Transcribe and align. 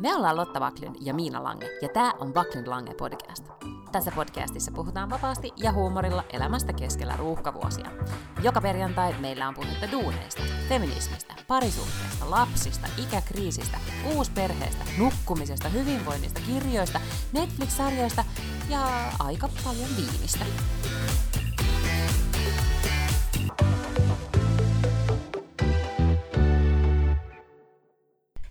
Me 0.00 0.14
ollaan 0.14 0.36
Lotta 0.36 0.60
Vaklin 0.60 0.96
ja 1.00 1.14
Miina 1.14 1.44
Lange, 1.44 1.66
ja 1.82 1.88
tämä 1.88 2.12
on 2.18 2.34
Vaklin 2.34 2.70
Lange 2.70 2.94
podcast. 2.94 3.44
Tässä 3.92 4.10
podcastissa 4.10 4.72
puhutaan 4.74 5.10
vapaasti 5.10 5.52
ja 5.56 5.72
huumorilla 5.72 6.24
elämästä 6.32 6.72
keskellä 6.72 7.16
ruuhkavuosia. 7.16 7.90
Joka 8.42 8.60
perjantai 8.60 9.14
meillä 9.18 9.48
on 9.48 9.54
puhetta 9.54 9.90
duuneista, 9.92 10.42
feminismistä, 10.68 11.34
parisuhteesta, 11.48 12.30
lapsista, 12.30 12.86
ikäkriisistä, 12.96 13.78
uusperheestä, 14.14 14.84
nukkumisesta, 14.98 15.68
hyvinvoinnista, 15.68 16.40
kirjoista, 16.46 17.00
Netflix-sarjoista 17.32 18.24
ja 18.68 18.88
aika 19.18 19.48
paljon 19.64 19.88
viinistä. 19.96 20.44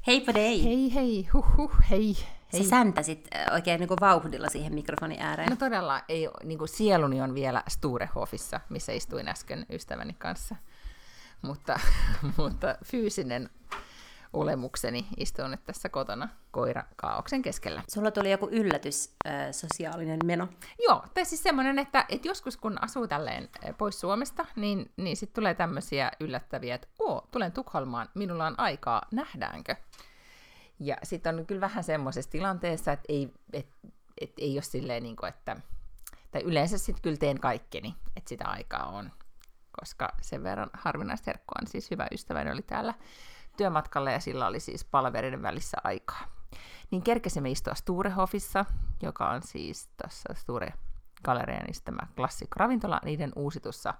Heippa 0.09 0.33
dei! 0.33 0.63
Hei 0.63 0.93
hei, 0.93 1.29
huhhuh, 1.33 1.71
hei. 1.89 2.17
hei. 2.53 2.63
Sä 2.63 2.69
säntäsit 2.69 3.27
oikein 3.51 3.79
niin 3.79 3.89
vauhdilla 4.01 4.49
siihen 4.49 4.73
mikrofonin 4.73 5.21
ääreen. 5.21 5.49
No 5.49 5.55
todella, 5.55 6.01
ei, 6.09 6.29
niin 6.43 6.57
kuin 6.57 6.67
sieluni 6.67 7.21
on 7.21 7.35
vielä 7.35 7.63
Sturehofissa, 7.67 8.59
missä 8.69 8.91
istuin 8.91 9.27
äsken 9.27 9.65
ystäväni 9.69 10.13
kanssa. 10.13 10.55
Mutta, 11.41 11.79
mutta 12.37 12.75
fyysinen 12.85 13.49
olemukseni 14.33 15.07
istuu 15.17 15.47
nyt 15.47 15.65
tässä 15.65 15.89
kotona 15.89 16.29
koira 16.51 16.83
kaauksen 16.95 17.41
keskellä. 17.41 17.83
Sulla 17.87 18.11
tuli 18.11 18.31
joku 18.31 18.49
yllätys, 18.51 19.15
äh, 19.27 19.33
sosiaalinen 19.51 20.19
meno. 20.25 20.47
Joo, 20.87 21.03
tai 21.13 21.25
siis 21.25 21.43
semmoinen, 21.43 21.79
että, 21.79 22.05
että 22.09 22.27
joskus 22.27 22.57
kun 22.57 22.83
asuu 22.83 23.07
tälleen 23.07 23.49
pois 23.77 23.99
Suomesta, 23.99 24.45
niin, 24.55 24.91
niin 24.97 25.17
sitten 25.17 25.41
tulee 25.41 25.53
tämmöisiä 25.53 26.11
yllättäviä, 26.19 26.75
että 26.75 26.87
oo, 26.99 27.27
tulen 27.31 27.51
Tukholmaan, 27.51 28.09
minulla 28.13 28.47
on 28.47 28.59
aikaa, 28.59 29.01
nähdäänkö? 29.11 29.75
Ja 30.79 30.97
sitten 31.03 31.39
on 31.39 31.45
kyllä 31.45 31.61
vähän 31.61 31.83
semmoisessa 31.83 32.31
tilanteessa, 32.31 32.91
että 32.91 33.05
ei, 33.09 33.33
et, 33.53 33.67
et, 34.21 34.31
ei 34.37 34.55
ole 34.55 34.61
silleen, 34.61 35.03
niin 35.03 35.15
kuin, 35.15 35.29
että, 35.29 35.55
tai 36.31 36.41
yleensä 36.41 36.77
sitten 36.77 37.01
kyllä 37.01 37.17
teen 37.17 37.39
kaikkeni, 37.39 37.95
että 38.15 38.29
sitä 38.29 38.47
aikaa 38.47 38.85
on, 38.85 39.11
koska 39.79 40.09
sen 40.21 40.43
verran 40.43 40.69
harvinaista 40.73 41.23
herkkua 41.27 41.61
on 41.61 41.67
siis 41.67 41.91
hyvä 41.91 42.07
ystäväni 42.11 42.51
oli 42.51 42.61
täällä 42.61 42.93
työmatkalla 43.59 44.11
ja 44.11 44.19
sillä 44.19 44.47
oli 44.47 44.59
siis 44.59 44.85
palaveriden 44.85 45.41
välissä 45.41 45.77
aikaa. 45.83 46.27
Niin 46.91 47.01
kerkesimme 47.01 47.49
istua 47.49 47.75
Sturehofissa, 47.75 48.65
joka 49.03 49.29
on 49.29 49.41
siis 49.41 49.89
tässä 49.97 50.29
Sture 50.33 50.73
Galerian 51.23 51.67
tämä 51.85 52.07
klassikko-ravintola, 52.15 52.99
niiden 53.05 53.31
uusitussa 53.35 53.93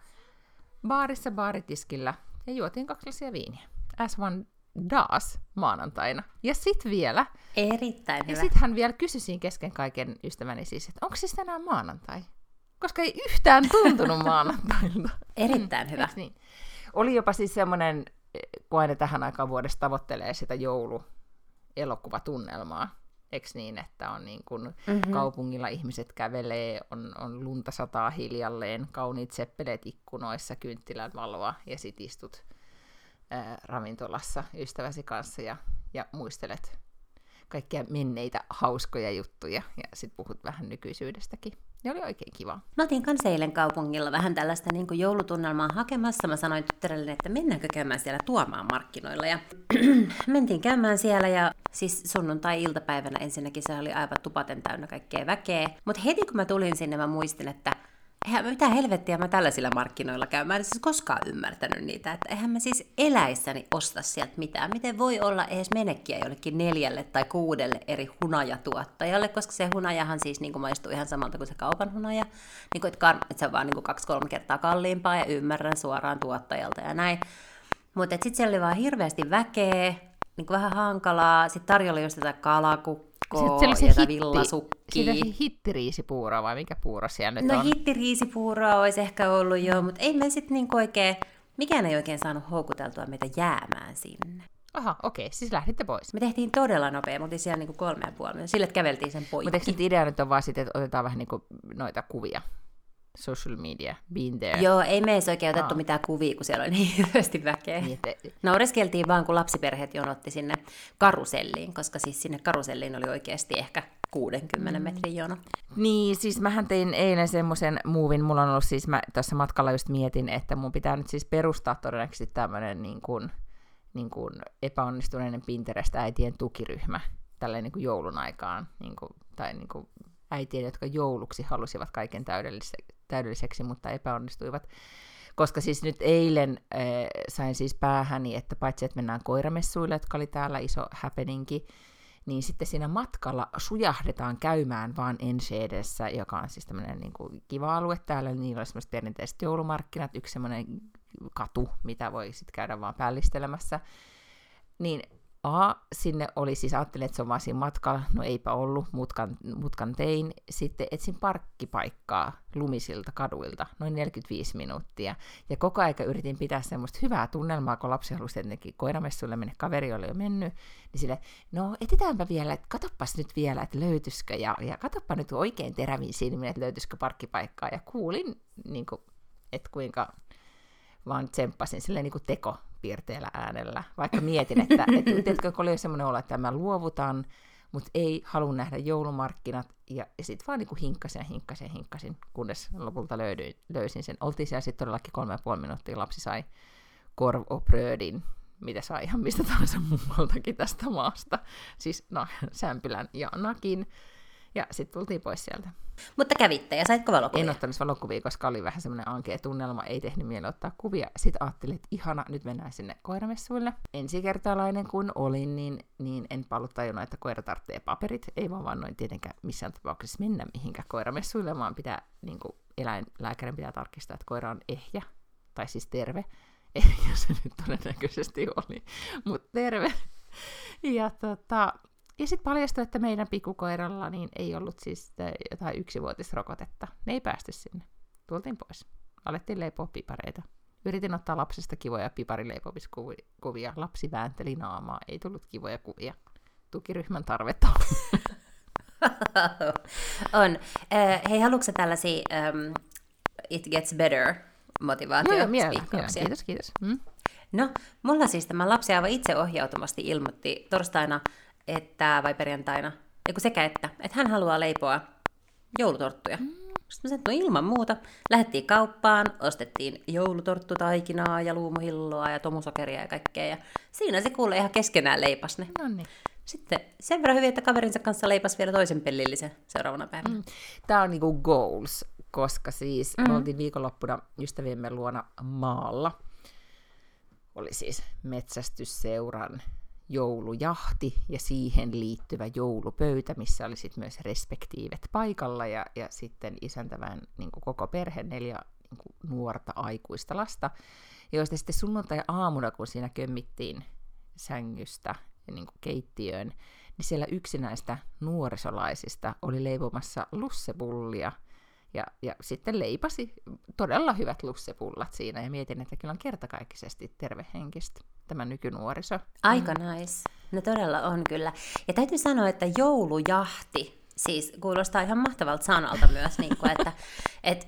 baarissa 0.88 1.32
baaritiskillä, 1.32 2.14
ja 2.48 2.54
juotiin 2.54 2.88
kaksi 2.88 3.06
lasia 3.06 3.34
viiniä. 3.34 3.68
As 3.98 4.20
one 4.20 4.46
daas 4.90 5.40
maanantaina. 5.56 6.24
Ja 6.44 6.56
sitten 6.56 6.92
vielä... 6.92 7.26
Erittäin 7.56 8.28
hyvä. 8.28 8.32
Ja 8.32 8.42
sitten 8.42 8.62
hän 8.62 8.76
vielä 8.76 8.94
kysyi 8.94 9.22
siinä 9.22 9.40
kesken 9.40 9.72
kaiken 9.72 10.16
ystäväni 10.24 10.66
siis, 10.66 10.88
että 10.88 11.06
onko 11.06 11.16
siis 11.16 11.32
tänään 11.32 11.66
maanantai? 11.66 12.22
Koska 12.80 13.02
ei 13.02 13.14
yhtään 13.30 13.70
tuntunut 13.70 14.24
maanantailta. 14.34 15.10
Erittäin 15.38 15.92
hyvä. 15.92 16.10
niin? 16.16 16.36
Oli 16.94 17.16
jopa 17.16 17.34
siis 17.34 17.54
semmoinen, 17.54 18.06
kun 18.70 18.80
aina 18.80 18.96
tähän 18.96 19.24
aikaan 19.24 19.50
vuodesta 19.50 19.80
tavoittelee 19.80 20.34
sitä 20.34 20.54
jouluelokuvatunnelmaa, 20.54 23.00
eikö 23.32 23.48
niin, 23.54 23.78
että 23.78 24.12
on 24.12 24.26
niin 24.26 24.42
kuin 24.46 24.64
mm-hmm. 24.64 25.14
kaupungilla 25.14 25.68
ihmiset 25.68 26.14
kävelee, 26.14 26.82
on, 26.92 27.14
on 27.18 27.44
lunta 27.44 27.72
sataa 27.72 28.10
hiljalleen, 28.10 28.88
kauniit 28.92 29.32
seppeleet 29.32 29.82
ikkunoissa, 29.86 30.56
kynttilän 30.56 31.12
valoa 31.16 31.54
ja 31.66 31.78
sit 31.78 32.02
istut 32.02 32.44
ää, 33.30 33.58
ravintolassa 33.64 34.44
ystäväsi 34.54 35.04
kanssa 35.04 35.42
ja, 35.42 35.58
ja 35.94 36.06
muistelet 36.12 36.80
kaikkia 37.48 37.86
menneitä 37.90 38.44
hauskoja 38.50 39.12
juttuja 39.12 39.62
ja 39.78 39.84
sitten 39.94 40.18
puhut 40.18 40.44
vähän 40.44 40.70
nykyisyydestäkin. 40.70 41.54
Ja 41.84 41.92
oli 41.92 42.00
oikein 42.00 42.34
kiva. 42.38 42.60
Mä 42.78 42.84
otin 42.84 43.04
kanssa 43.04 43.30
eilen 43.30 43.52
kaupungilla 43.52 44.12
vähän 44.12 44.36
tällaista 44.36 44.70
niin 44.74 44.88
kuin 44.88 45.00
joulutunnelmaa 45.00 45.70
hakemassa. 45.74 46.28
Mä 46.28 46.36
sanoin 46.36 46.64
tyttärelle, 46.64 47.12
että 47.12 47.30
mennäänkö 47.30 47.68
käymään 47.74 48.00
siellä 48.00 48.20
tuomaan 48.26 48.66
markkinoilla. 48.72 49.28
Ja 49.28 49.40
mentiin 50.28 50.62
käymään 50.62 50.98
siellä 50.98 51.28
ja 51.28 51.52
siis 51.72 52.04
sunnuntai-iltapäivänä 52.06 53.20
ensinnäkin 53.20 53.64
se 53.66 53.76
oli 53.76 53.94
aivan 53.94 54.18
tupaten 54.24 54.62
täynnä 54.62 54.88
kaikkea 54.88 55.26
väkeä. 55.26 55.70
Mutta 55.86 56.02
heti 56.02 56.22
kun 56.22 56.36
mä 56.36 56.46
tulin 56.46 56.78
sinne, 56.78 56.98
mä 56.98 57.08
muistin, 57.08 57.48
että 57.48 57.72
eihän 58.26 58.46
mitä 58.46 58.70
helvettiä 58.70 59.18
mä 59.18 59.28
tällaisilla 59.28 59.70
markkinoilla 59.76 60.28
käyn. 60.28 60.48
Mä 60.48 60.56
en 60.56 60.64
siis 60.64 60.82
koskaan 60.82 61.22
ymmärtänyt 61.26 61.86
niitä, 61.86 62.14
että 62.14 62.30
eihän 62.30 62.50
mä 62.50 62.60
siis 62.60 62.92
eläissäni 62.98 63.66
osta 63.72 64.02
sieltä 64.02 64.34
mitään. 64.38 64.72
Miten 64.74 64.98
voi 64.98 65.20
olla 65.20 65.46
edes 65.46 65.72
menekkiä 65.72 66.20
jollekin 66.20 66.58
neljälle 66.58 67.04
tai 67.04 67.26
kuudelle 67.26 67.80
eri 67.88 68.10
hunajatuottajalle, 68.24 69.28
koska 69.28 69.54
se 69.54 69.70
hunajahan 69.74 70.20
siis 70.20 70.40
niin 70.40 70.52
kuin 70.54 70.62
maistuu 70.62 70.92
ihan 70.92 71.08
samalta 71.08 71.38
kuin 71.38 71.48
se 71.48 71.56
kaupan 71.56 71.94
hunaja. 71.94 72.26
Niin 72.74 72.82
kuin, 72.82 72.94
että, 72.94 73.12
kar- 73.12 73.26
että 73.30 73.40
se 73.40 73.46
on 73.46 73.52
vaan 73.52 73.68
niin 73.68 73.84
kaksi-kolme 73.84 74.30
kertaa 74.30 74.58
kalliimpaa 74.58 75.16
ja 75.16 75.26
ymmärrän 75.26 75.78
suoraan 75.78 76.20
tuottajalta 76.20 76.82
ja 76.82 76.94
näin. 76.94 77.20
Mutta 77.94 78.16
sitten 78.16 78.36
siellä 78.36 78.56
oli 78.56 78.62
vaan 78.62 78.76
hirveästi 78.76 79.30
väkeä, 79.30 79.94
niin 80.38 80.46
kuin 80.46 80.56
vähän 80.56 80.74
hankalaa. 80.74 81.50
Sitten 81.50 81.68
tarjolla 81.68 82.00
just 82.00 82.16
tätä 82.16 82.34
villaverkkoa 83.30 83.60
Sitten 83.60 83.78
se 83.78 83.86
ja 83.86 83.94
hitti, 84.00 84.08
villasukkia. 84.08 84.79
Siitä 84.94 85.14
se 85.14 85.34
hittiriisipuuro 85.40 86.44
vai 86.44 86.56
mikä 86.56 86.76
puuro 86.84 87.10
siellä 87.10 87.42
nyt 87.42 87.52
No 87.52 87.60
on? 87.60 87.66
hittiriisipuuroa 87.66 88.76
olisi 88.76 89.02
ehkä 89.02 89.32
ollut 89.32 89.60
jo, 89.60 89.82
mutta 89.82 90.02
ei 90.02 90.14
me 90.14 90.30
sitten 90.30 90.54
niinku 90.54 90.78
oikein, 90.78 91.16
mikään 91.58 91.86
ei 91.86 91.96
oikein 91.96 92.20
saanut 92.20 92.52
houkuteltua 92.52 93.06
meitä 93.06 93.26
jäämään 93.38 93.96
sinne. 93.96 94.44
Aha, 94.74 94.96
okei, 95.04 95.30
siis 95.32 95.52
lähditte 95.52 95.84
pois. 95.84 96.14
Me 96.14 96.20
tehtiin 96.20 96.52
todella 96.52 96.92
nopea, 96.92 97.20
me 97.20 97.24
oltiin 97.24 97.40
siellä 97.40 97.58
niinku 97.58 97.74
kolme 97.74 98.02
ja 98.06 98.12
puoli. 98.12 98.48
Sille, 98.48 98.68
käveltiin 98.68 99.12
sen 99.12 99.28
poikki. 99.32 99.58
Mutta 99.58 99.70
eikö 99.72 99.84
idea 99.84 100.06
nyt 100.06 100.20
on 100.20 100.30
vaan 100.30 100.44
sitten, 100.44 100.62
että 100.68 100.80
otetaan 100.80 101.04
vähän 101.04 101.18
niinku 101.18 101.46
noita 101.76 102.02
kuvia? 102.02 102.42
Social 103.18 103.56
media, 103.56 103.96
been 104.14 104.40
there. 104.40 104.62
Joo, 104.62 104.82
ei 104.82 105.02
me 105.02 105.12
edes 105.14 105.30
oikein 105.30 105.50
otettu 105.50 105.74
Aa. 105.74 105.78
mitään 105.78 106.00
kuvia, 106.06 106.36
kun 106.36 106.46
siellä 106.46 106.64
oli 106.64 106.72
niin 106.72 106.96
hirveästi 106.98 107.44
väkeä. 107.44 107.82
Niin, 107.82 108.00
että, 108.04 108.30
Naureskeltiin 108.44 109.08
vaan, 109.08 109.26
kun 109.26 109.36
lapsiperheet 109.36 109.94
jonotti 109.94 110.32
sinne 110.32 110.54
karuselliin, 110.98 111.74
koska 111.74 112.00
siis 112.00 112.22
sinne 112.22 112.40
karuselliin 112.40 112.96
oli 112.96 113.10
oikeasti 113.10 113.54
ehkä 113.58 113.84
60 114.12 114.80
metrin 114.80 115.16
jono. 115.16 115.38
niin, 115.76 116.16
siis 116.16 116.42
mähän 116.42 116.68
tein 116.68 116.94
eilen 116.94 117.28
semmoisen 117.28 117.80
muuvin, 117.86 118.24
mulla 118.24 118.42
on 118.42 118.50
ollut 118.50 118.64
siis, 118.64 118.88
mä 118.88 119.02
tuossa 119.14 119.36
matkalla 119.36 119.72
just 119.72 119.90
mietin, 119.90 120.30
että 120.30 120.56
mun 120.56 120.72
pitää 120.72 120.98
nyt 120.98 121.08
siis 121.08 121.26
perustaa 121.26 121.76
todennäköisesti 121.76 122.34
tämmöinen 122.34 122.82
niin 122.82 123.02
kuin, 123.02 123.32
niin 123.94 124.10
kuin 124.10 124.34
epäonnistuneiden 124.64 125.42
Pinterest-äitien 125.46 126.38
tukiryhmä 126.38 127.00
tälleen 127.40 127.64
niin 127.64 127.72
kuin 127.72 127.84
joulun 127.84 128.18
aikaan, 128.18 128.68
niin 128.80 128.96
kuin, 128.96 129.10
tai 129.36 129.54
niin 129.54 129.68
kuin 129.68 129.88
äitien, 130.32 130.64
jotka 130.64 130.86
jouluksi 130.86 131.44
halusivat 131.44 131.92
kaiken 131.92 132.26
täydellise- 132.26 132.96
täydelliseksi, 133.08 133.64
mutta 133.64 133.90
epäonnistuivat. 133.90 134.68
Koska 135.36 135.62
siis 135.62 135.84
nyt 135.84 135.98
eilen 136.00 136.60
äh, 136.76 136.82
sain 137.30 137.56
siis 137.56 137.74
päähäni, 137.74 138.36
että 138.36 138.56
paitsi 138.56 138.86
että 138.86 138.96
mennään 138.96 139.24
koiramessuille, 139.24 139.96
jotka 139.96 140.18
oli 140.18 140.28
täällä 140.28 140.60
iso 140.60 140.86
happeningi, 140.92 141.66
niin 142.26 142.44
sitten 142.44 142.68
siinä 142.68 142.88
matkalla 142.88 143.50
sujahdetaan 143.58 144.38
käymään 144.38 144.96
vaan 144.96 145.16
Enshedessä, 145.20 146.10
joka 146.10 146.40
on 146.40 146.50
siis 146.50 146.66
tämmöinen 146.66 147.00
niin 147.00 147.14
kuin 147.14 147.44
kiva 147.48 147.78
alue 147.78 148.00
täällä, 148.06 148.32
niillä 148.32 148.60
on 148.60 148.66
semmoiset 148.66 148.92
perinteiset 148.92 149.42
joulumarkkinat, 149.42 150.16
yksi 150.16 150.34
semmoinen 150.34 150.66
katu, 151.34 151.70
mitä 151.84 152.12
voi 152.12 152.34
sitten 152.34 152.54
käydä 152.54 152.82
vaan 152.82 152.96
pällistelemässä. 152.96 153.80
Niin 154.80 155.02
A, 155.44 155.76
sinne 155.96 156.28
oli 156.36 156.56
siis, 156.56 156.74
ajattelin, 156.74 157.06
että 157.06 157.16
se 157.16 157.22
on 157.22 157.28
vaan 157.28 157.40
siinä 157.40 157.60
matkalla, 157.60 158.02
no 158.14 158.24
eipä 158.24 158.54
ollut, 158.54 158.86
mutkan, 158.92 159.38
mutkan 159.56 159.94
tein. 159.94 160.34
Sitten 160.50 160.88
etsin 160.92 161.16
parkkipaikkaa 161.16 162.32
lumisilta 162.56 163.12
kaduilta, 163.12 163.66
noin 163.80 163.96
45 163.96 164.58
minuuttia. 164.58 165.16
Ja 165.50 165.58
koko 165.58 165.82
aika 165.82 166.04
yritin 166.04 166.38
pitää 166.38 166.62
semmoista 166.62 167.00
hyvää 167.02 167.28
tunnelmaa, 167.28 167.78
kun 167.78 167.90
lapsi 167.90 168.14
halusi 168.14 168.34
tietenkin 168.34 168.74
koiramessuille 168.78 169.36
mennä, 169.36 169.54
kaveri 169.58 169.94
oli 169.94 170.08
jo 170.08 170.14
mennyt. 170.14 170.54
Niin 170.94 171.00
sille, 171.00 171.20
no 171.52 171.76
etitäänpä 171.82 172.28
vielä, 172.30 172.54
että 172.54 172.68
katoppas 172.70 173.18
nyt 173.18 173.36
vielä, 173.36 173.62
että 173.62 173.80
löytyisikö, 173.80 174.36
ja, 174.36 174.56
ja 174.62 174.78
katoppa 174.78 175.16
nyt 175.16 175.32
oikein 175.32 175.74
teräviin 175.74 176.14
silmin, 176.14 176.50
että 176.50 176.62
löytyisikö 176.62 176.98
parkkipaikkaa. 176.98 177.70
Ja 177.72 177.80
kuulin, 177.86 178.42
niin 178.66 178.86
kuin, 178.86 179.02
että 179.52 179.70
kuinka 179.72 180.14
vaan 181.06 181.30
tsemppasin 181.30 181.82
silleen 181.82 182.04
niin 182.04 182.12
kuin 182.12 182.24
tekopiirteellä 182.80 183.30
äänellä, 183.34 183.84
vaikka 183.98 184.22
mietin, 184.22 184.62
että, 184.62 184.86
että 184.98 185.12
tiedätkö, 185.12 185.52
kun 185.52 185.68
oli 185.68 185.78
semmoinen 185.78 186.08
olo, 186.08 186.18
että 186.18 186.38
mä 186.38 186.52
luovutan, 186.52 187.26
mutta 187.72 187.90
ei 187.94 188.22
halua 188.26 188.54
nähdä 188.54 188.78
joulumarkkinat, 188.78 189.68
ja, 189.90 190.06
ja 190.18 190.24
sitten 190.24 190.48
vaan 190.48 190.60
niin 190.60 190.68
kuin 190.68 190.80
hinkkasin 190.80 191.20
ja 191.20 191.26
hinkkasin 191.26 191.66
ja 191.66 191.74
hinkkasin, 191.74 192.18
kunnes 192.34 192.70
lopulta 192.78 193.18
löydyin, 193.18 193.56
löysin 193.70 194.04
sen. 194.04 194.18
Oltiin 194.20 194.48
siellä 194.48 194.62
sitten 194.62 194.86
todellakin 194.86 195.14
kolme 195.14 195.34
ja 195.34 195.40
puoli 195.44 195.62
minuuttia, 195.62 195.98
lapsi 195.98 196.22
sai 196.22 196.44
korvopröödin, 197.16 198.24
mitä 198.60 198.82
saa 198.82 199.00
ihan 199.00 199.20
mistä 199.20 199.44
tahansa 199.44 199.80
muualtakin 199.80 200.56
tästä 200.56 200.90
maasta, 200.90 201.40
siis 201.78 202.06
no, 202.10 202.28
sämpylän 202.52 203.10
ja 203.14 203.30
nakin, 203.36 203.88
Ja 204.56 204.68
sitten 204.72 205.00
tultiin 205.00 205.22
pois 205.22 205.46
sieltä. 205.46 205.70
Mutta 206.18 206.36
kävitte 206.38 206.76
ja 206.76 206.84
saitko 206.88 207.12
valokuvia? 207.12 207.44
En 207.44 207.50
ottanut 207.50 207.80
valokuvia, 207.80 208.22
koska 208.22 208.48
oli 208.48 208.64
vähän 208.64 208.82
semmoinen 208.82 209.08
ankea 209.08 209.40
tunnelma, 209.40 209.84
ei 209.84 210.02
tehnyt 210.02 210.28
mieli 210.28 210.48
ottaa 210.48 210.72
kuvia. 210.78 211.08
Sitten 211.18 211.44
ajattelin, 211.44 211.76
että 211.76 211.88
ihana, 211.92 212.26
nyt 212.30 212.46
mennään 212.46 212.72
sinne 212.72 212.98
koiramessuille. 213.02 213.74
Ensikertalainen 213.94 214.88
kun 214.88 215.12
olin, 215.16 215.56
niin, 215.56 215.80
niin 215.98 216.26
en 216.30 216.46
paljon 216.46 216.70
tajunnut, 216.74 217.04
että 217.04 217.18
koira 217.20 217.44
tarvitsee 217.44 217.80
paperit. 217.80 218.28
Ei 218.38 218.50
vaan 218.50 218.64
vaan 218.64 218.80
noin 218.80 218.96
tietenkään 218.96 219.36
missään 219.44 219.74
tapauksessa 219.74 220.18
mennä 220.20 220.46
mihinkään 220.54 220.88
koiramessuille, 220.88 221.58
vaan 221.58 221.76
pitää, 221.76 222.02
niin 222.22 222.40
kuin 222.40 222.56
eläinlääkärin 222.78 223.56
pitää 223.56 223.72
tarkistaa, 223.72 224.16
että 224.16 224.26
koira 224.28 224.52
on 224.52 224.62
ehjä, 224.70 225.02
tai 225.54 225.68
siis 225.68 225.88
terve. 225.88 226.26
Ehjä 226.76 227.16
se 227.16 227.34
nyt 227.44 227.54
todennäköisesti 227.66 228.48
oli, 228.56 228.84
mutta 229.26 229.50
terve. 229.54 229.94
Ja 230.84 231.10
tota, 231.10 231.74
ja 232.20 232.28
sitten 232.28 232.44
paljastui, 232.44 232.82
että 232.82 233.00
meidän 233.00 233.28
pikkukoiralla 233.28 234.10
niin 234.10 234.30
ei 234.36 234.56
ollut 234.56 234.80
siis 234.80 235.14
jotain 235.52 235.80
yksivuotisrokotetta. 235.80 236.88
Ne 237.06 237.14
ei 237.14 237.22
päästy 237.22 237.52
sinne. 237.52 237.84
Tultiin 238.28 238.58
pois. 238.58 238.86
Alettiin 239.26 239.60
leipoa 239.60 239.88
pipareita. 239.94 240.42
Yritin 240.86 241.14
ottaa 241.14 241.38
lapsesta 241.38 241.76
kivoja 241.76 242.10
piparileipomiskuvia. 242.10 243.74
Lapsi 243.76 244.12
väänteli 244.12 244.56
naamaa. 244.56 245.00
Ei 245.08 245.20
tullut 245.20 245.46
kivoja 245.46 245.78
kuvia. 245.78 246.14
Tukiryhmän 246.72 247.26
tarvetta 247.26 247.68
on. 250.34 250.58
Uh, 250.94 251.30
hei, 251.30 251.40
haluatko 251.40 251.72
tällaisia 251.72 252.24
um, 252.54 252.74
It 253.50 253.68
Gets 253.72 253.94
Better 253.94 254.36
motivaatio 254.80 255.34
Joo, 255.34 255.48
joo, 255.52 256.08
kiitos, 256.14 256.44
kiitos. 256.44 256.72
Mm? 256.82 257.00
No, 257.52 257.70
mulla 258.04 258.28
siis 258.28 258.46
tämä 258.46 258.70
lapsi 258.70 258.94
aivan 258.94 259.10
itse 259.10 259.38
ohjautumasti 259.38 260.02
ilmoitti 260.02 260.68
torstaina 260.70 261.22
että, 261.76 262.22
vai 262.24 262.34
perjantaina, 262.34 262.92
eiku 263.28 263.40
sekä 263.40 263.66
että, 263.66 263.90
että 264.00 264.18
hän 264.18 264.28
haluaa 264.28 264.60
leipoa 264.60 265.02
joulutorttuja. 265.80 266.38
Mm. 266.38 266.50
Sitten 266.90 267.12
mä 267.12 267.18
sanoin, 267.18 267.24
no 267.28 267.46
ilman 267.46 267.64
muuta. 267.64 267.96
Lähettiin 268.30 268.68
kauppaan, 268.68 269.26
ostettiin 269.40 270.04
joulutorttutaikinaa 270.08 271.42
ja 271.42 271.54
luumuhilloa 271.54 272.30
ja 272.30 272.40
tomusokeria 272.40 273.02
ja 273.02 273.08
kaikkea. 273.08 273.46
Ja 273.46 273.58
siinä 273.92 274.22
se 274.22 274.30
kuulee 274.30 274.58
ihan 274.58 274.70
keskenään 274.70 275.22
leipas 275.22 275.58
ne. 275.58 275.68
Noniin. 275.80 276.08
Sitten 276.46 276.80
sen 277.00 277.22
verran 277.22 277.38
hyvin, 277.38 277.50
että 277.50 277.62
kaverinsa 277.62 278.00
kanssa 278.00 278.30
leipas 278.30 278.58
vielä 278.58 278.72
toisen 278.72 279.02
pellillisen 279.02 279.52
seuraavana 279.68 280.08
päivänä. 280.08 280.36
Mm. 280.36 280.44
Tämä 280.88 281.02
on 281.02 281.10
niinku 281.10 281.34
goals, 281.34 282.06
koska 282.32 282.72
siis 282.72 283.18
mm. 283.18 283.32
me 283.32 283.38
oltiin 283.38 283.58
viikonloppuna 283.58 284.20
ystäviemme 284.42 284.90
luona 284.90 285.24
maalla. 285.44 286.12
Oli 287.56 287.74
siis 287.74 288.04
metsästysseuran 288.24 289.62
joulujahti 290.10 291.16
ja 291.30 291.40
siihen 291.40 292.00
liittyvä 292.00 292.50
joulupöytä, 292.56 293.34
missä 293.38 293.66
oli 293.66 293.76
sitten 293.76 294.02
myös 294.04 294.20
respektiivet 294.20 295.10
paikalla 295.12 295.68
ja, 295.68 295.86
ja 295.96 296.08
sitten 296.10 296.56
isäntävän 296.62 297.22
niin 297.38 297.52
koko 297.52 297.88
perhe, 297.88 298.24
neljä 298.24 298.60
niin 298.92 299.16
nuorta 299.30 299.74
aikuista 299.76 300.36
lasta, 300.36 300.70
joista 301.32 301.58
sitten 301.58 301.76
sunnuntai-aamuna, 301.76 302.72
kun 302.72 302.88
siinä 302.88 303.10
kömmittiin 303.10 303.84
sängystä 304.36 305.16
niin 305.52 305.68
keittiöön, 305.82 306.48
niin 306.98 307.06
siellä 307.06 307.26
yksi 307.32 307.58
näistä 307.58 307.98
nuorisolaisista 308.20 309.36
oli 309.42 309.64
leipomassa 309.64 310.28
lussepullia– 310.32 311.32
ja, 311.94 312.04
ja 312.22 312.36
sitten 312.42 312.80
leipasi 312.80 313.34
todella 313.78 314.14
hyvät 314.14 314.44
lussepullat 314.44 315.14
siinä 315.14 315.42
ja 315.42 315.50
mietin, 315.50 315.82
että 315.82 315.96
kyllä 315.96 316.12
on 316.12 316.18
kertakaikkisesti 316.18 317.14
tervehenkistä 317.18 318.02
tämä 318.28 318.46
nykynuoriso. 318.46 319.20
Aika 319.44 319.74
mm. 319.74 319.86
nice. 319.86 320.14
No 320.52 320.62
todella 320.62 321.02
on 321.02 321.22
kyllä. 321.30 321.54
Ja 321.88 321.94
täytyy 321.94 322.18
sanoa, 322.18 322.48
että 322.48 322.66
joulujahti, 322.78 324.04
siis 324.18 324.54
kuulostaa 324.62 325.02
ihan 325.02 325.18
mahtavalta 325.18 325.66
sanalta 325.66 326.08
myös, 326.08 326.40
niin 326.40 326.58
kuin, 326.58 326.72
että 326.72 326.94
et, 327.44 327.68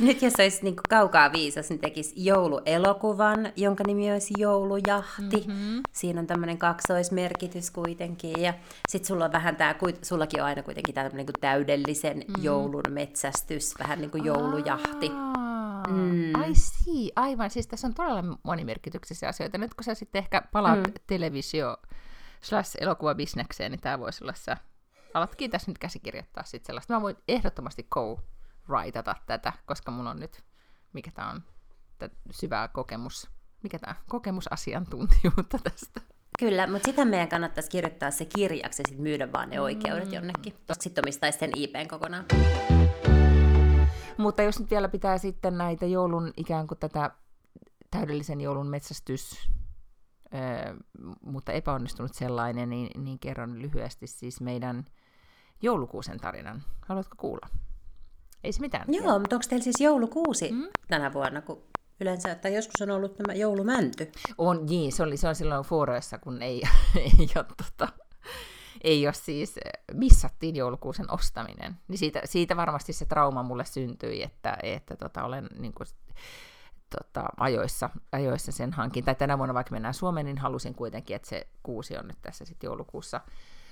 nyt 0.00 0.22
jos 0.22 0.34
olisi 0.38 0.62
niin 0.62 0.76
kuin 0.76 0.84
kaukaa 0.88 1.32
viisas, 1.32 1.68
niin 1.68 1.78
tekisi 1.78 2.12
jouluelokuvan, 2.16 3.52
jonka 3.56 3.84
nimi 3.86 4.12
olisi 4.12 4.34
Joulujahti. 4.38 5.44
Mm-hmm. 5.46 5.82
Siinä 5.92 6.20
on 6.20 6.26
tämmöinen 6.26 6.58
kaksoismerkitys 6.58 7.70
kuitenkin. 7.70 8.42
Ja 8.42 8.54
sitten 8.88 9.06
sulla 9.06 9.24
on 9.24 9.32
vähän 9.32 9.56
tämä, 9.56 9.74
sullakin 10.02 10.40
on 10.40 10.46
aina 10.46 10.62
kuitenkin 10.62 10.94
tämä 10.94 11.08
niin 11.08 11.26
täydellisen 11.40 12.16
mm-hmm. 12.16 12.44
joulun 12.44 12.82
metsästys, 12.90 13.74
vähän 13.78 14.00
niin 14.00 14.10
kuin 14.10 14.24
joulujahti. 14.24 15.08
Mm. 15.88 16.34
Ai 16.34 16.54
sii, 16.54 17.12
aivan. 17.16 17.50
Siis 17.50 17.66
tässä 17.66 17.86
on 17.86 17.94
todella 17.94 18.24
monimerkityksisiä 18.42 19.28
asioita. 19.28 19.58
Nyt 19.58 19.74
kun 19.74 19.84
sä 19.84 19.94
sitten 19.94 20.18
ehkä 20.18 20.42
palaat 20.52 20.86
mm. 20.86 20.92
televisio 21.06 21.76
slash 22.40 22.76
elokuvabisnekseen, 22.80 23.70
niin 23.70 23.80
tämä 23.80 23.98
voisi 23.98 24.24
olla 24.24 24.34
sä. 24.34 24.56
Alatkin 25.14 25.50
tässä 25.50 25.70
nyt 25.70 25.78
käsikirjoittaa 25.78 26.44
sitten 26.44 26.66
sellaista. 26.66 26.94
Mä 26.94 27.02
voin 27.02 27.16
ehdottomasti 27.28 27.86
co 27.94 28.20
writata 28.68 29.14
tätä, 29.26 29.52
koska 29.66 29.90
mulla 29.90 30.10
on 30.10 30.20
nyt, 30.20 30.44
mikä 30.92 31.10
tämä 31.10 31.30
on, 31.30 31.42
syvää 32.30 32.68
kokemus, 32.68 33.30
mikä 33.62 33.78
tämä 33.78 33.94
kokemusasiantuntijuutta 34.08 35.58
tästä. 35.70 36.00
Kyllä, 36.38 36.66
mutta 36.66 36.86
sitä 36.86 37.04
meidän 37.04 37.28
kannattaisi 37.28 37.70
kirjoittaa 37.70 38.10
se 38.10 38.24
kirjaksi 38.24 38.82
ja 38.82 38.84
sitten 38.88 39.02
myydä 39.02 39.32
vaan 39.32 39.50
ne 39.50 39.60
oikeudet 39.60 40.08
mm. 40.08 40.14
jonnekin. 40.14 40.54
Sitten 40.80 41.04
omistaisi 41.04 41.38
sen 41.38 41.50
IPn 41.56 41.88
kokonaan. 41.88 42.24
Mutta 44.18 44.42
jos 44.42 44.60
nyt 44.60 44.70
vielä 44.70 44.88
pitää 44.88 45.18
sitten 45.18 45.58
näitä 45.58 45.86
joulun 45.86 46.32
ikään 46.36 46.66
kuin 46.66 46.78
tätä 46.78 47.10
täydellisen 47.90 48.40
joulun 48.40 48.66
metsästys, 48.66 49.50
ö, 50.34 50.74
mutta 51.20 51.52
epäonnistunut 51.52 52.14
sellainen, 52.14 52.70
niin, 52.70 53.04
niin 53.04 53.18
kerron 53.18 53.62
lyhyesti 53.62 54.06
siis 54.06 54.40
meidän 54.40 54.84
joulukuusen 55.62 56.20
tarinan. 56.20 56.62
Haluatko 56.86 57.14
kuulla? 57.18 57.48
Ei 58.44 58.52
se 58.52 58.60
mitään. 58.60 58.84
Joo, 58.88 59.18
mutta 59.18 59.36
onko 59.36 59.46
teillä 59.48 59.64
siis 59.64 59.80
joulukuusi 59.80 60.52
mm? 60.52 60.68
tänä 60.88 61.12
vuonna, 61.12 61.40
kun 61.40 61.62
yleensä, 62.00 62.32
että 62.32 62.48
joskus 62.48 62.82
on 62.82 62.90
ollut 62.90 63.16
tämä 63.16 63.34
joulumänty? 63.34 64.12
On, 64.38 64.66
niin, 64.66 64.92
se, 64.92 65.02
oli, 65.02 65.16
se 65.16 65.28
on 65.28 65.34
silloin 65.34 65.64
fuoroissa, 65.64 66.18
kun 66.18 66.42
ei, 66.42 66.62
ei 67.18 67.28
ole 67.36 67.46
tota, 67.56 67.88
ei 68.84 69.06
ole 69.06 69.14
siis, 69.14 69.54
missattiin 69.92 70.56
joulukuusen 70.56 71.10
ostaminen. 71.10 71.76
Niin 71.88 71.98
siitä, 71.98 72.20
siitä 72.24 72.56
varmasti 72.56 72.92
se 72.92 73.04
trauma 73.04 73.42
mulle 73.42 73.64
syntyi, 73.64 74.22
että, 74.22 74.58
että 74.62 74.96
tota, 74.96 75.24
olen 75.24 75.48
niin 75.58 75.74
kuin, 75.74 75.86
tota, 76.96 77.24
ajoissa, 77.36 77.90
ajoissa 78.12 78.52
sen 78.52 78.72
hankin. 78.72 79.04
Tai 79.04 79.14
tänä 79.14 79.38
vuonna 79.38 79.54
vaikka 79.54 79.72
mennään 79.72 79.94
Suomeen, 79.94 80.26
niin 80.26 80.38
halusin 80.38 80.74
kuitenkin, 80.74 81.16
että 81.16 81.28
se 81.28 81.48
kuusi 81.62 81.96
on 81.96 82.08
nyt 82.08 82.18
tässä 82.22 82.44
sitten 82.44 82.68
joulukuussa 82.68 83.20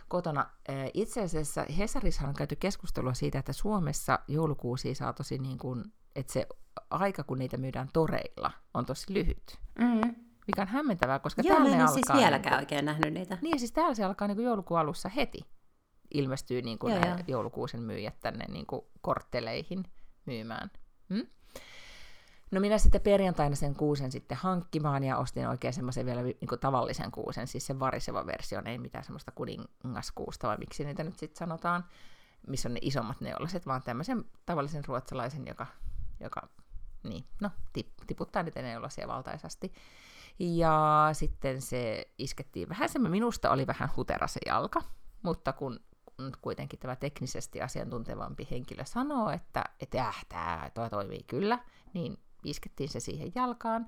kotona. 0.08 0.50
Itse 0.94 1.23
asiassa 1.23 1.64
Hesarissa 1.79 2.29
on 2.29 2.35
käyty 2.35 2.56
keskustelua 2.56 3.14
siitä, 3.14 3.38
että 3.38 3.53
Suomessa 3.53 4.19
joulukuusi 4.29 4.94
saa 4.94 5.12
tosi 5.12 5.38
niin 5.38 5.58
kuin, 5.58 5.85
että 6.17 6.32
se 6.32 6.47
aika, 6.91 7.25
kun 7.25 7.38
niitä 7.38 7.56
myydään 7.56 7.88
toreilla, 7.93 8.50
on 8.75 8.87
tosi 8.87 9.14
lyhyt. 9.14 9.58
Mm. 9.79 10.14
Mikä 10.47 10.62
on 10.62 10.69
hämmentävää, 10.69 11.19
koska 11.19 11.43
Joo, 11.44 11.56
täällä 11.56 11.77
ne 11.77 11.77
siis 11.77 11.96
alkaa... 11.96 12.17
siis 12.17 12.25
vieläkään 12.25 12.53
niin 12.53 12.60
oikein 12.60 12.84
nähnyt 12.84 13.13
niitä. 13.15 13.39
Niin, 13.43 13.58
siis 13.58 13.72
täällä 13.72 13.94
se 13.94 14.05
alkaa 14.05 14.29
niin 14.29 14.36
kuin 14.36 14.46
joulukuun 14.46 14.81
alussa 14.81 15.08
heti. 15.08 15.39
Ilmestyy 16.15 16.63
niin 16.63 16.79
kuin 16.79 17.01
ne 17.01 17.25
joulukuusen 17.29 17.82
myyjät 17.82 18.20
tänne 18.20 18.44
niin 18.48 18.67
kuin 18.67 18.82
kortteleihin 19.01 19.84
myymään. 20.27 20.70
Hmm? 21.15 21.27
No 22.50 22.60
minä 22.60 22.79
sitten 22.79 23.00
perjantaina 23.00 23.56
sen 23.56 23.74
kuusen 23.74 24.12
sitten 24.12 24.38
hankkimaan 24.41 25.05
ja 25.05 25.19
ostin 25.19 25.48
oikein 25.48 25.74
semmoisen 25.74 26.06
vielä 26.06 26.22
niin 26.22 26.48
kuin 26.48 26.60
tavallisen 26.60 27.10
kuusen, 27.10 27.46
siis 27.46 27.67
sen 27.67 27.81
variseva 27.81 28.26
versio, 28.26 28.62
ei 28.65 28.79
mitään 28.79 29.05
semmoista 29.05 29.32
kuningaskuusta 29.32 30.48
vai 30.48 30.56
miksi 30.56 30.84
niitä 30.84 31.05
nyt 31.05 31.19
sitten 31.19 31.38
sanotaan, 31.38 31.84
missä 32.46 32.69
on 32.69 32.74
ne 32.74 32.81
isommat 32.82 33.20
neulaset, 33.20 33.67
vaan 33.67 33.82
tämmöisen 33.82 34.24
tavallisen 34.46 34.84
ruotsalaisen, 34.84 35.46
joka, 35.46 35.67
joka 36.20 36.48
niin, 37.03 37.24
no, 37.41 37.50
tip, 37.72 37.88
tiputtaa 38.06 38.43
niitä 38.43 38.62
neulasia 38.62 39.08
valtaisasti. 39.08 39.72
Ja 40.38 41.08
sitten 41.12 41.62
se 41.62 42.10
iskettiin 42.19 42.69
vähän, 42.69 42.88
se 42.88 42.98
minusta 42.98 43.50
oli 43.50 43.67
vähän 43.67 43.91
hutera 43.96 44.26
se 44.26 44.41
jalka, 44.46 44.82
mutta 45.22 45.53
kun 45.53 45.81
kuitenkin 46.41 46.79
tämä 46.79 46.96
teknisesti 46.96 47.62
asiantuntevampi 47.62 48.48
henkilö 48.50 48.84
sanoo, 48.84 49.31
että, 49.31 49.65
että 49.81 50.08
äh, 50.08 50.26
tämä 50.74 50.91
toimii 50.91 51.22
kyllä, 51.22 51.58
niin 51.94 52.19
iskettiin 52.50 52.88
se 52.88 53.00
siihen 53.00 53.32
jalkaan, 53.34 53.86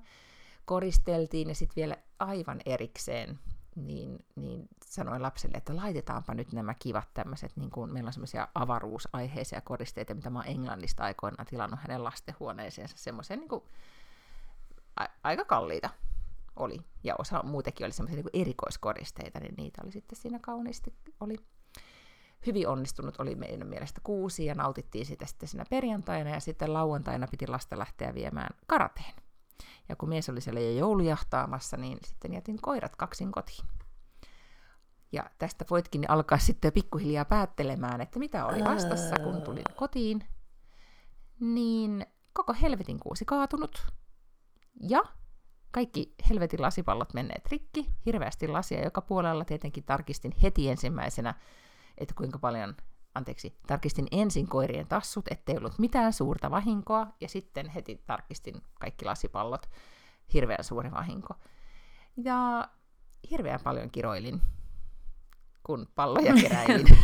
koristeltiin 0.65 1.49
ja 1.49 1.55
sitten 1.55 1.75
vielä 1.75 1.97
aivan 2.19 2.59
erikseen 2.65 3.39
niin, 3.75 4.25
niin 4.35 4.67
sanoin 4.85 5.21
lapselle, 5.21 5.57
että 5.57 5.75
laitetaanpa 5.75 6.33
nyt 6.33 6.53
nämä 6.53 6.73
kivat 6.73 7.13
tämmöiset, 7.13 7.51
niin 7.55 7.69
kuin 7.69 7.93
meillä 7.93 8.07
on 8.07 8.13
semmoisia 8.13 8.47
avaruusaiheisia 8.55 9.61
koristeita, 9.61 10.13
mitä 10.13 10.29
mä 10.29 10.39
oon 10.39 10.47
Englannista 10.47 11.03
aikoinaan 11.03 11.45
tilannut 11.45 11.79
hänen 11.79 12.03
lastenhuoneeseensa, 12.03 12.97
semmoisia 12.97 13.37
niin 13.37 13.49
kuin, 13.49 13.63
a- 14.99 15.13
aika 15.23 15.45
kalliita 15.45 15.89
oli. 16.55 16.77
Ja 17.03 17.15
osa 17.17 17.43
muutenkin 17.43 17.85
oli 17.85 17.93
semmoisia 17.93 18.23
niin 18.23 18.41
erikoiskoristeita, 18.41 19.39
niin 19.39 19.55
niitä 19.57 19.81
oli 19.83 19.91
sitten 19.91 20.19
siinä 20.19 20.39
kauniisti, 20.39 20.93
oli 21.19 21.35
hyvin 22.45 22.67
onnistunut 22.67 23.19
oli 23.19 23.35
meidän 23.35 23.67
mielestä 23.67 24.01
kuusi 24.03 24.45
ja 24.45 24.55
nautittiin 24.55 25.05
sitä 25.05 25.25
sitten 25.25 25.49
siinä 25.49 25.65
perjantaina 25.69 26.29
ja 26.29 26.39
sitten 26.39 26.73
lauantaina 26.73 27.27
piti 27.27 27.47
lasta 27.47 27.79
lähteä 27.79 28.13
viemään 28.13 28.49
karateen. 28.67 29.13
Ja 29.89 29.95
kun 29.95 30.09
mies 30.09 30.29
oli 30.29 30.41
siellä 30.41 30.59
jo 30.59 30.71
joulujahtaamassa, 30.71 31.77
niin 31.77 31.97
sitten 32.05 32.33
jätin 32.33 32.61
koirat 32.61 32.95
kaksin 32.95 33.31
kotiin. 33.31 33.65
Ja 35.11 35.29
tästä 35.37 35.65
voitkin 35.69 36.09
alkaa 36.09 36.37
sitten 36.37 36.73
pikkuhiljaa 36.73 37.25
päättelemään, 37.25 38.01
että 38.01 38.19
mitä 38.19 38.45
oli 38.45 38.63
vastassa, 38.63 39.15
kun 39.23 39.41
tulin 39.41 39.63
kotiin. 39.75 40.23
Niin 41.39 42.05
koko 42.33 42.53
helvetin 42.61 42.99
kuusi 42.99 43.25
kaatunut. 43.25 43.87
Ja 44.89 45.01
kaikki 45.71 46.15
helvetin 46.29 46.61
lasipallot 46.61 47.13
menneet 47.13 47.47
rikki, 47.51 47.89
hirveästi 48.05 48.47
lasia 48.47 48.83
joka 48.83 49.01
puolella. 49.01 49.45
Tietenkin 49.45 49.83
tarkistin 49.83 50.31
heti 50.43 50.69
ensimmäisenä, 50.69 51.35
että 51.99 52.13
kuinka 52.17 52.39
paljon, 52.39 52.75
anteeksi, 53.15 53.59
tarkistin 53.67 54.07
ensin 54.11 54.47
koirien 54.47 54.87
tassut, 54.87 55.27
ettei 55.31 55.57
ollut 55.57 55.79
mitään 55.79 56.13
suurta 56.13 56.51
vahinkoa, 56.51 57.07
ja 57.21 57.29
sitten 57.29 57.69
heti 57.69 58.03
tarkistin 58.05 58.61
kaikki 58.79 59.05
lasipallot, 59.05 59.69
hirveän 60.33 60.63
suuri 60.63 60.91
vahinko. 60.91 61.33
Ja 62.23 62.69
hirveän 63.31 63.59
paljon 63.63 63.91
kiroilin 63.91 64.41
kun 65.63 65.87
palloja 65.95 66.33
keräilin. 66.41 66.97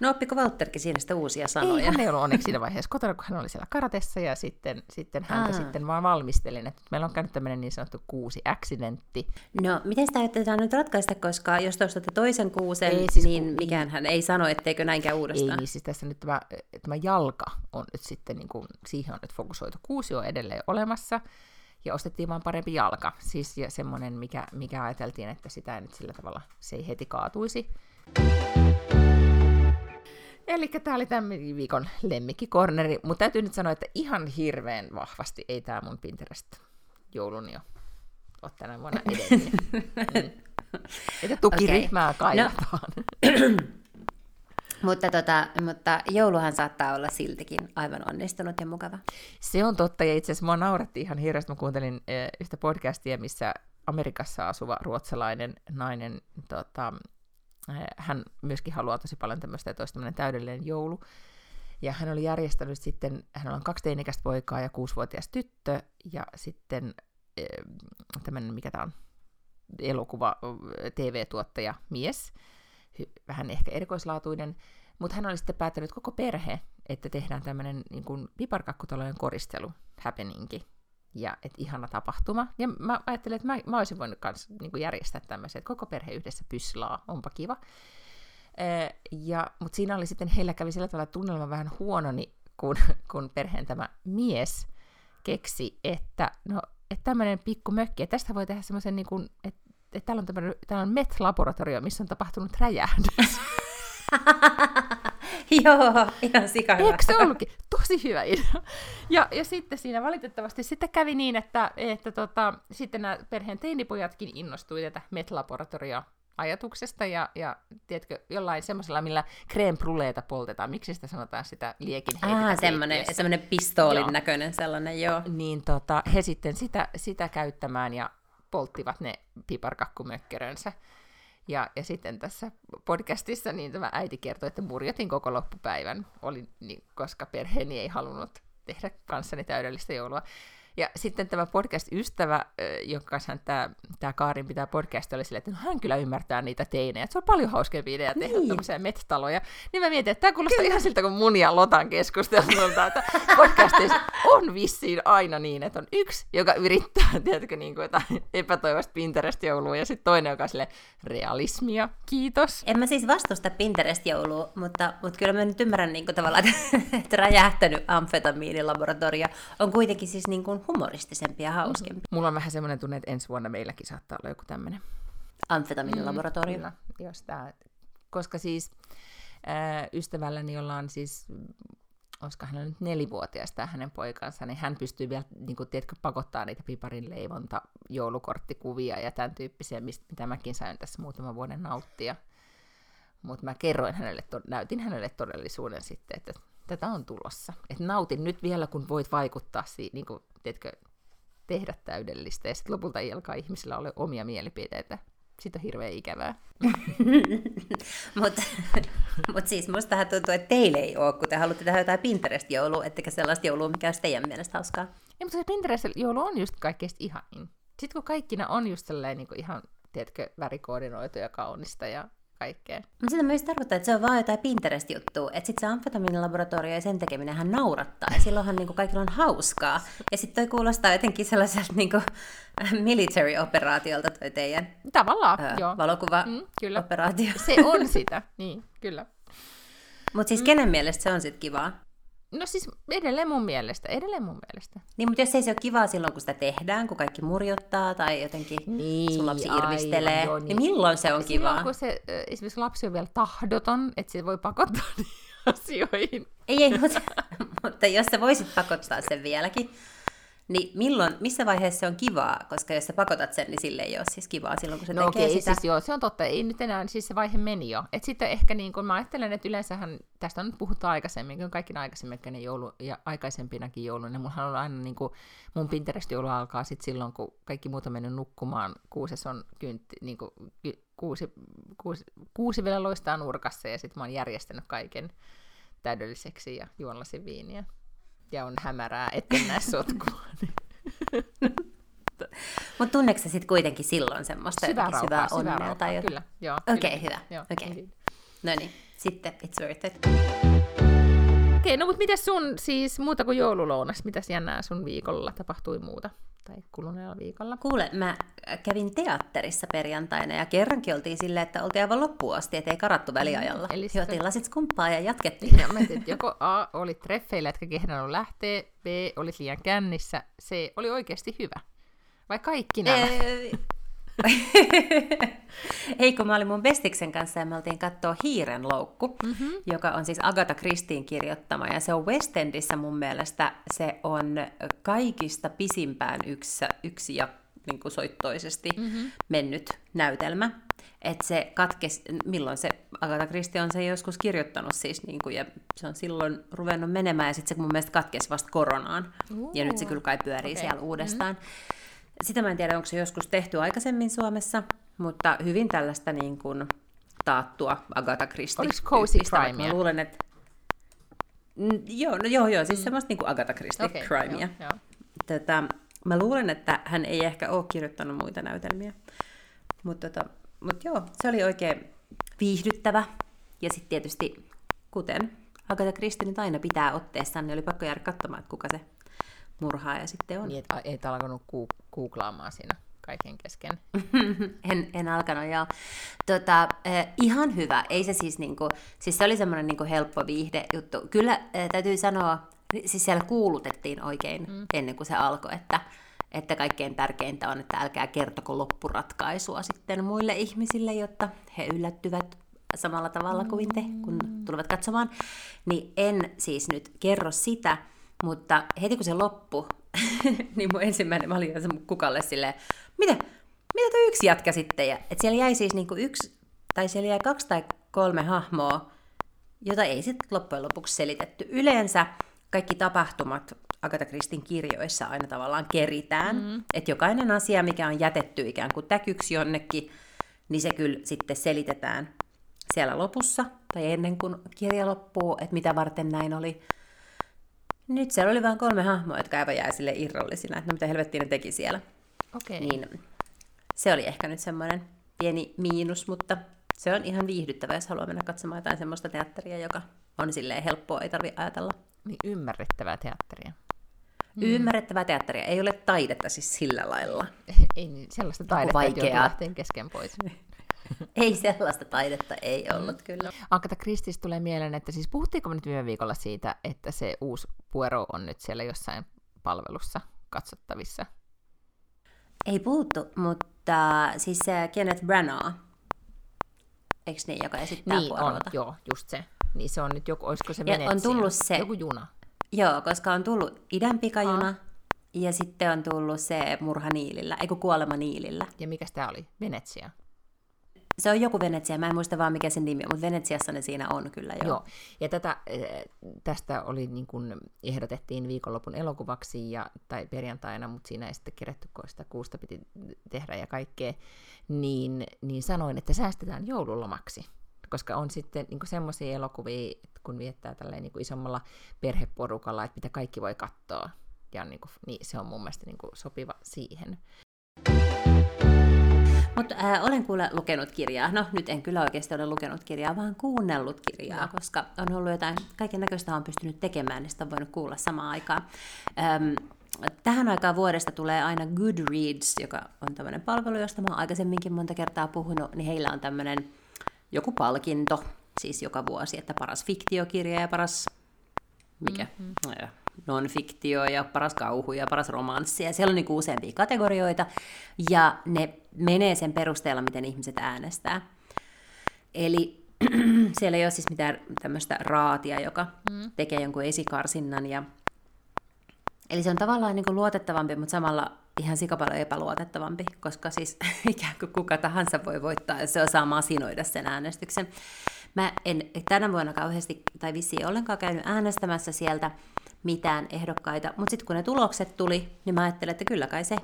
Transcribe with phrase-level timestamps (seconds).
[0.00, 1.84] no oppiko Valtterkin siinä sitä uusia sanoja?
[1.84, 4.82] Ei, hän ei ollut onneksi siinä vaiheessa kotona, kun hän oli siellä karatessa ja sitten,
[4.90, 5.52] sitten häntä Aa.
[5.52, 6.66] sitten vaan valmistelin.
[6.66, 9.26] Että meillä on käynyt tämmöinen niin sanottu kuusi accidentti.
[9.62, 13.44] No, miten sitä ajatetaan nyt ratkaista, koska jos te ostatte toisen kuusen, ei, siis niin
[13.44, 13.54] ku...
[13.60, 15.50] mikään hän ei sano, etteikö näin käy uudestaan.
[15.50, 16.40] Ei, niin siis tässä nyt tämä,
[16.82, 19.78] tämä jalka on nyt sitten, niin kuin, siihen on nyt fokusoitu.
[19.82, 21.20] Kuusi on edelleen olemassa
[21.84, 23.12] ja ostettiin vaan parempi jalka.
[23.18, 27.06] Siis ja semmoinen, mikä, mikä ajateltiin, että sitä ei nyt sillä tavalla, se ei heti
[27.06, 27.70] kaatuisi.
[30.46, 35.60] Eli tämä oli tämän viikon lemmikkikorneri, mutta täytyy nyt sanoa, että ihan hirveän vahvasti ei
[35.60, 37.60] tämä mun Pinterest-joulun jo
[38.44, 39.52] ole tänä vuonna edennyt.
[39.72, 40.30] mm.
[41.22, 42.18] Että tukiryhmää okay.
[42.18, 42.80] kaivataan.
[42.96, 43.02] No.
[44.88, 48.98] mutta, tota, mutta jouluhan saattaa olla siltikin aivan onnistunut ja mukava.
[49.40, 51.52] Se on totta, ja itse asiassa mua nauratti ihan hirveästi.
[51.52, 53.54] Mä kuuntelin eh, yhtä podcastia, missä
[53.86, 56.92] Amerikassa asuva ruotsalainen nainen tota,
[57.96, 61.00] hän myöskin haluaa tosi paljon tämmöistä, että olisi täydellinen joulu.
[61.82, 66.94] Ja hän oli järjestänyt sitten, hän on kaksi teinikäistä poikaa ja kuusivuotias tyttö, ja sitten
[68.24, 68.92] tämmöinen, mikä tämä on,
[69.78, 70.36] elokuva,
[70.94, 72.32] TV-tuottaja, mies,
[73.28, 74.56] vähän ehkä erikoislaatuinen,
[74.98, 80.66] mutta hän oli sitten päättänyt koko perhe, että tehdään tämmöinen niin piparkakkutalojen koristelu, happeningi,
[81.14, 82.46] ja että ihana tapahtuma.
[82.58, 86.12] Ja mä ajattelin, että mä, mä olisin voinut kans niin järjestää tämmöisen, että koko perhe
[86.12, 87.56] yhdessä pyslaa, onpa kiva.
[88.56, 92.76] Ee, ja, mutta siinä oli sitten, heillä kävi sillä tavalla tunnelma vähän huononi, kun,
[93.10, 94.66] kun perheen tämä mies
[95.24, 99.06] keksi, että no, että tämmöinen pikku mökki, että tästä voi tehdä semmoisen, niin
[99.44, 99.60] että,
[99.92, 103.40] että täällä on täällä on MET-laboratorio, missä on tapahtunut räjähdys.
[105.64, 107.48] Joo, ihan sika Eikö se ollutkin?
[107.70, 108.62] Tosi hyvä idea.
[109.10, 114.30] Ja, ja sitten siinä valitettavasti sitten kävi niin, että, että tota, sitten nämä perheen teinipojatkin
[114.34, 116.02] innostui tätä MET-laboratoria
[116.36, 120.70] ajatuksesta ja, ja tiedätkö, jollain semmoisella, millä creme bruleeta poltetaan.
[120.70, 124.10] Miksi sitä sanotaan sitä liekin Ah, semmoinen, semmoinen pistoolin joo.
[124.10, 125.22] näköinen sellainen, joo.
[125.28, 128.10] Niin tota, he sitten sitä, sitä käyttämään ja
[128.50, 129.14] polttivat ne
[129.46, 130.72] piparkakkumökkerönsä.
[131.48, 132.52] Ja, ja sitten tässä
[132.84, 138.38] podcastissa niin tämä äiti kertoi, että murjotin koko loppupäivän, oli, niin, koska perheeni ei halunnut
[138.64, 140.22] tehdä kanssani täydellistä joulua.
[140.76, 142.44] Ja sitten tämä podcast-ystävä,
[142.82, 146.64] jonka kanssa tämä, tämä Kaarin pitää podcast, oli silleen, että no, hän kyllä ymmärtää niitä
[146.64, 147.06] teinejä.
[147.10, 148.48] Se on paljon hauskempi idea tehdä niin.
[148.48, 149.40] tämmöisiä metsätaloja.
[149.72, 150.68] Niin mä mietin, että tämä kuulostaa kyllä.
[150.68, 153.02] ihan siltä, kun mun ja Lotan keskustelulta, että
[153.36, 154.00] podcastissa
[154.30, 158.04] on vissiin aina niin, että on yksi, joka yrittää, tiedätkö, niin kuin jotain
[158.34, 160.68] epätoivoista Pinterest-joulua, ja sitten toinen, joka sille
[161.04, 162.62] realismia, kiitos.
[162.66, 166.44] En mä siis vastusta Pinterest-joulua, mutta, mutta kyllä mä nyt ymmärrän niin kuin tavallaan,
[167.04, 169.26] että räjähtänyt amfetamiinilaboratorio
[169.58, 171.94] on kuitenkin siis niin kuin humoristisempi ja hauskempi.
[171.94, 172.16] Mm-hmm.
[172.16, 174.82] Mulla on vähän semmoinen tunne, että ensi vuonna meilläkin saattaa olla joku tämmöinen.
[175.48, 176.58] Amfetamiinilaboratorio.
[176.58, 177.52] Mm, jos tää,
[178.10, 178.70] koska siis
[179.48, 181.26] äh, ystävälläni, jolla on siis
[182.22, 186.44] olisiko hän nyt nelivuotias tämä hänen poikansa, niin hän pystyy vielä, niin kuin, tiedätkö, pakottaa
[186.44, 192.16] niitä piparin leivonta, joulukorttikuvia ja tämän tyyppisiä, mistä, mitä mäkin sain tässä muutaman vuoden nauttia.
[193.22, 196.32] Mutta mä kerroin hänelle, to, näytin hänelle todellisuuden sitten, että
[196.66, 197.52] tätä on tulossa.
[197.70, 200.72] Että nautin nyt vielä, kun voit vaikuttaa siihen, niin kuin, tiedätkö,
[201.46, 204.98] tehdä täydellistä, ja sitten lopulta ei alkaa ihmisillä ole omia mielipiteitä.
[205.40, 206.34] Sitten on hirveän ikävää.
[208.20, 208.42] Mutta
[209.34, 213.10] mut siis mustahan tuntuu, että teille ei ole, kun te haluatte tehdä jotain Pinterest-joulua, ettekä
[213.10, 214.84] sellaista joulua, mikä olisi teidän mielestä hauskaa.
[214.84, 217.50] Ei, mutta se Pinterest-joulu on just kaikkein ihanin.
[217.80, 222.08] Sitten kun kaikkina on just sellainen niin ihan, tiedätkö, värikoordinoitu ja kaunista ja
[222.44, 222.76] kaikkea.
[222.76, 225.30] Mutta sitä myös tarkoittaa, että se on vaan jotain Pinterest-juttua.
[225.32, 228.08] Että sitten se amfetamiinilaboratorio ja sen tekeminen hän naurattaa.
[228.14, 229.80] Ja silloinhan niinku kaikilla on hauskaa.
[230.12, 232.00] Ja sitten toi kuulostaa jotenkin sellaiselta niinku
[232.88, 235.76] military-operaatiolta toi teidän Tavallaan, öö, joo.
[235.76, 237.26] valokuva-operaatio.
[237.26, 239.06] Mm, se on sitä, niin, kyllä.
[240.14, 240.44] Mutta siis mm.
[240.44, 241.72] kenen mielestä se on sitten kivaa?
[242.38, 244.80] No siis edelleen mun mielestä, edelleen mun mielestä.
[244.96, 248.22] Niin, mutta jos ei se ole kivaa silloin, kun sitä tehdään, kun kaikki murjottaa tai
[248.22, 250.46] jotenkin niin, sun lapsi irvistelee, aivan, joo, niin.
[250.46, 251.62] niin milloin se on silloin, kivaa?
[251.62, 254.82] kun se, esimerkiksi lapsi on vielä tahdoton, että se voi pakottaa
[255.46, 256.26] asioihin.
[256.48, 257.00] Ei, ei, mutta,
[257.62, 259.70] mutta jos sä voisit pakottaa sen vieläkin,
[260.48, 262.40] Niin milloin, missä vaiheessa se on kivaa?
[262.48, 265.10] Koska jos sä pakotat sen, niin sille ei ole siis kivaa silloin, kun se No
[265.10, 265.54] tekee okei, sitä.
[265.54, 266.24] siis joo, se on totta.
[266.24, 267.84] Ei nyt enää, siis se vaihe meni jo.
[267.92, 271.50] Et sitten ehkä niin kun mä ajattelen, että yleensähän, tästä on nyt puhuttu aikaisemmin, kun
[271.50, 275.12] kaikki aikaisemmin joulu, ja aikaisempinakin joulu, niin mulla on aina niin kuin,
[275.54, 280.18] mun Pinterest-joulu alkaa sit silloin, kun kaikki muut on mennyt nukkumaan, kuuses on kyntti, niin
[280.18, 280.30] kuin,
[280.62, 281.32] ky- kuusi,
[281.82, 285.10] kuusi, kuusi vielä loistaa nurkassa, ja sitten mä oon järjestänyt kaiken
[285.82, 287.64] täydelliseksi ja juon lasin viiniä.
[288.34, 290.20] Ja on hämärää, etten näe sotkua.
[292.78, 296.22] Mutta tunneeko sä sitten kuitenkin silloin semmoista syvää rauhaa, syvää syvää onnea rauhaa, tai kyllä.
[296.40, 297.20] Joo, Okei, kyllä.
[297.30, 297.44] hyvä.
[297.52, 297.68] Okei.
[297.70, 297.92] hyvin.
[298.42, 300.43] No niin, sitten it's worth it.
[301.64, 306.10] Okei, no mutta mitä sun siis muuta kuin joululounas, mitäs jännää sun viikolla tapahtui muuta?
[306.44, 307.56] Tai kuluneella viikolla?
[307.56, 308.16] Kuule, mä
[308.62, 313.68] kävin teatterissa perjantaina ja kerrankin oltiin silleen, että oltiin aivan loppuun asti, ettei karattu väliajalla.
[313.70, 315.58] Eli sitä- Juotiin lasit skumppaa ja jatkettiin.
[315.58, 320.72] Ja mä että joko A oli treffeillä, etkä kehdannut lähteä, B oli liian kännissä, C
[320.76, 321.60] oli oikeasti hyvä.
[322.28, 323.06] Vai kaikki nämä?
[325.98, 329.50] Ei, kun mä olin mun bestiksen kanssa ja me oltiin katsoa Hiiren loukku, mm-hmm.
[329.66, 331.66] joka on siis Agatha Christien kirjoittama.
[331.66, 334.36] Ja se on West Endissä mun mielestä, se on
[334.82, 337.28] kaikista pisimpään yksi, yksi ja
[337.66, 339.10] niin kuin soittoisesti mm-hmm.
[339.28, 340.50] mennyt näytelmä.
[341.02, 342.68] Että se katkesi, milloin se
[343.00, 345.44] Agatha Christie on se joskus kirjoittanut siis, niin kuin, ja
[345.76, 349.14] se on silloin ruvennut menemään, ja sitten se mun mielestä katkesi vasta koronaan.
[349.54, 350.60] Ja nyt se kyllä kai pyörii okay.
[350.60, 351.36] siellä uudestaan.
[352.24, 354.62] Sitä mä en tiedä, onko se joskus tehty aikaisemmin Suomessa,
[354.98, 356.66] mutta hyvin tällaista niin kuin
[357.24, 358.62] taattua Agatha Christie.
[358.62, 359.66] Oliko Cozy Crimea?
[359.66, 360.18] Mä luulen, että...
[361.56, 362.84] Mm, joo, no joo, joo, siis mm.
[362.84, 364.40] semmoista niin kuin Agatha Christie okay, crimea.
[364.40, 364.70] joo, joo.
[365.26, 365.62] Tätä,
[366.04, 368.92] mä luulen, että hän ei ehkä ole kirjoittanut muita näytelmiä.
[369.82, 371.84] Mutta tota, mut joo, se oli oikein
[372.40, 373.04] viihdyttävä.
[373.62, 374.48] Ja sitten tietysti,
[374.90, 375.36] kuten
[375.68, 378.80] Agatha Christie nyt aina pitää otteessaan, niin oli pakko jäädä katsomaan, että kuka se
[379.60, 380.48] murhaaja sitten on.
[380.48, 382.74] Niin, et, et alkanut ku, googlaamaan siinä
[383.06, 383.78] kaiken kesken.
[384.70, 385.66] en, en alkanut, joo.
[386.26, 387.84] Tota, eh, ihan hyvä.
[387.90, 388.68] Ei se siis niinku,
[388.98, 391.00] siis se oli semmoinen niinku helppo viihde juttu.
[391.10, 392.38] Kyllä eh, täytyy sanoa,
[392.86, 394.66] siis siellä kuulutettiin oikein mm.
[394.74, 395.80] ennen kuin se alkoi, että,
[396.32, 402.38] että kaikkein tärkeintä on, että älkää kertoko loppuratkaisua sitten muille ihmisille, jotta he yllättyvät
[402.76, 405.10] samalla tavalla kuin te, kun tulevat katsomaan.
[405.66, 407.76] Niin en siis nyt kerro sitä,
[408.24, 409.66] mutta heti kun se loppui,
[410.56, 411.52] niin mun ensimmäinen, mä olin
[411.86, 412.54] kukalle silleen,
[412.98, 413.12] mitä,
[413.74, 414.88] mitä tuo yksi jatka sitten?
[414.88, 416.38] Ja, et siellä jäi siis niinku yksi,
[416.74, 418.90] tai siellä jäi kaksi tai kolme hahmoa,
[419.60, 421.46] jota ei sitten loppujen lopuksi selitetty.
[421.50, 422.06] Yleensä
[422.50, 426.36] kaikki tapahtumat Agatha Kristin kirjoissa aina tavallaan keritään.
[426.36, 426.62] Mm.
[426.74, 429.90] Että jokainen asia, mikä on jätetty ikään kuin täkyksi jonnekin,
[430.48, 432.08] niin se kyllä sitten selitetään
[432.74, 436.60] siellä lopussa, tai ennen kuin kirja loppuu, että mitä varten näin oli.
[437.88, 441.20] Nyt siellä oli vain kolme hahmoa, jotka aivan jäi sille irrallisina, että no mitä helvettiä
[441.20, 441.80] ne teki siellä.
[442.36, 442.60] Okei.
[442.60, 443.02] Niin
[443.74, 444.84] se oli ehkä nyt semmoinen
[445.18, 446.36] pieni miinus, mutta
[446.78, 449.82] se on ihan viihdyttävä, jos haluaa mennä katsomaan jotain semmoista teatteria, joka
[450.18, 451.70] on silleen helppoa, ei tarvi ajatella.
[452.04, 453.52] Niin ymmärrettävää teatteria.
[454.36, 454.42] Mm.
[454.42, 457.26] Ymmärrettävää teatteria, ei ole taidetta siis sillä lailla.
[457.76, 459.22] Ei niin, sellaista taidetta, että vaikeaa.
[459.22, 460.12] lähteä kesken pois.
[461.16, 463.30] Ei sellaista taidetta, ei ollut kyllä.
[463.50, 467.48] Ankata Kristis tulee mieleen, että siis puhuttiinko me nyt viime viikolla siitä, että se uusi
[467.74, 469.06] Puero on nyt siellä jossain
[469.42, 471.06] palvelussa katsottavissa?
[472.46, 475.54] Ei puhuttu, mutta siis se Kenneth Branagh,
[477.06, 479.24] eikö niin, joka esittää niin on, joo, just se.
[479.54, 481.10] Niin se on nyt joku, olisiko se Ja on Venetsia?
[481.10, 482.06] tullut se- Joku juna.
[482.52, 484.54] Joo, koska on tullut idän pikajuna,
[485.14, 488.46] ja sitten on tullut se murha Niilillä, eikö kuolema Niilillä.
[488.58, 489.26] Ja mikä tämä oli?
[489.40, 489.90] Venetsia.
[490.98, 493.62] Se on joku Venetsia, mä en muista vaan mikä sen nimi on, mutta Venetsiassa ne
[493.62, 494.48] siinä on kyllä joo.
[494.48, 494.64] Joo.
[495.00, 495.84] Ja tätä, eh,
[496.24, 501.68] tästä oli niin kuin, ehdotettiin viikonlopun elokuvaksi ja, tai perjantaina, mutta siinä ei sitten kerätty,
[501.74, 502.60] kun sitä kuusta piti
[503.10, 503.92] tehdä ja kaikkea,
[504.48, 507.26] niin, niin sanoin, että säästetään joululomaksi.
[507.70, 511.40] Koska on sitten niin semmoisia elokuvia, kun viettää tälleen niin isommalla
[511.80, 513.90] perheporukalla, että mitä kaikki voi katsoa.
[514.34, 516.98] Ja niin kuin, niin se on mun mielestä niin kuin sopiva siihen.
[519.36, 521.12] Mutta äh, olen kuule lukenut kirjaa.
[521.12, 524.28] No nyt en kyllä oikeasti ole lukenut kirjaa, vaan kuunnellut kirjaa, No.
[524.32, 528.08] koska on ollut jotain kaiken näköistä on pystynyt tekemään, niin sitä on voinut kuulla samaan
[528.08, 528.42] aikaan.
[529.16, 529.34] Öm,
[530.02, 534.74] tähän aikaan vuodesta tulee aina Goodreads, joka on tämmöinen palvelu, josta mä oon aikaisemminkin monta
[534.74, 536.38] kertaa puhunut, niin heillä on tämmöinen
[537.12, 538.04] joku palkinto,
[538.40, 540.86] siis joka vuosi, että paras fiktiokirja ja paras
[541.80, 542.06] mikä?
[542.18, 542.68] Mm-hmm.
[543.06, 545.64] Non-fiktio ja paras kauhu ja paras romanssi.
[545.64, 547.26] Ja siellä on niinku useampia kategorioita.
[547.90, 551.00] Ja ne menee sen perusteella, miten ihmiset äänestää.
[552.14, 552.66] Eli
[553.38, 556.10] siellä ei ole siis mitään tämmöistä raatia, joka mm.
[556.16, 557.62] tekee jonkun esikarsinnan ja
[559.10, 563.56] Eli se on tavallaan niin kuin luotettavampi, mutta samalla ihan sikapallo epäluotettavampi, koska siis
[563.88, 567.48] ikään kuin kuka tahansa voi voittaa, jos se osaa masinoida sen äänestyksen.
[568.14, 572.10] Mä en tänä vuonna kauheasti, tai vissiin ollenkaan käynyt äänestämässä sieltä
[572.62, 576.36] mitään ehdokkaita, mutta sitten kun ne tulokset tuli, niin mä ajattelin, että kyllä kai se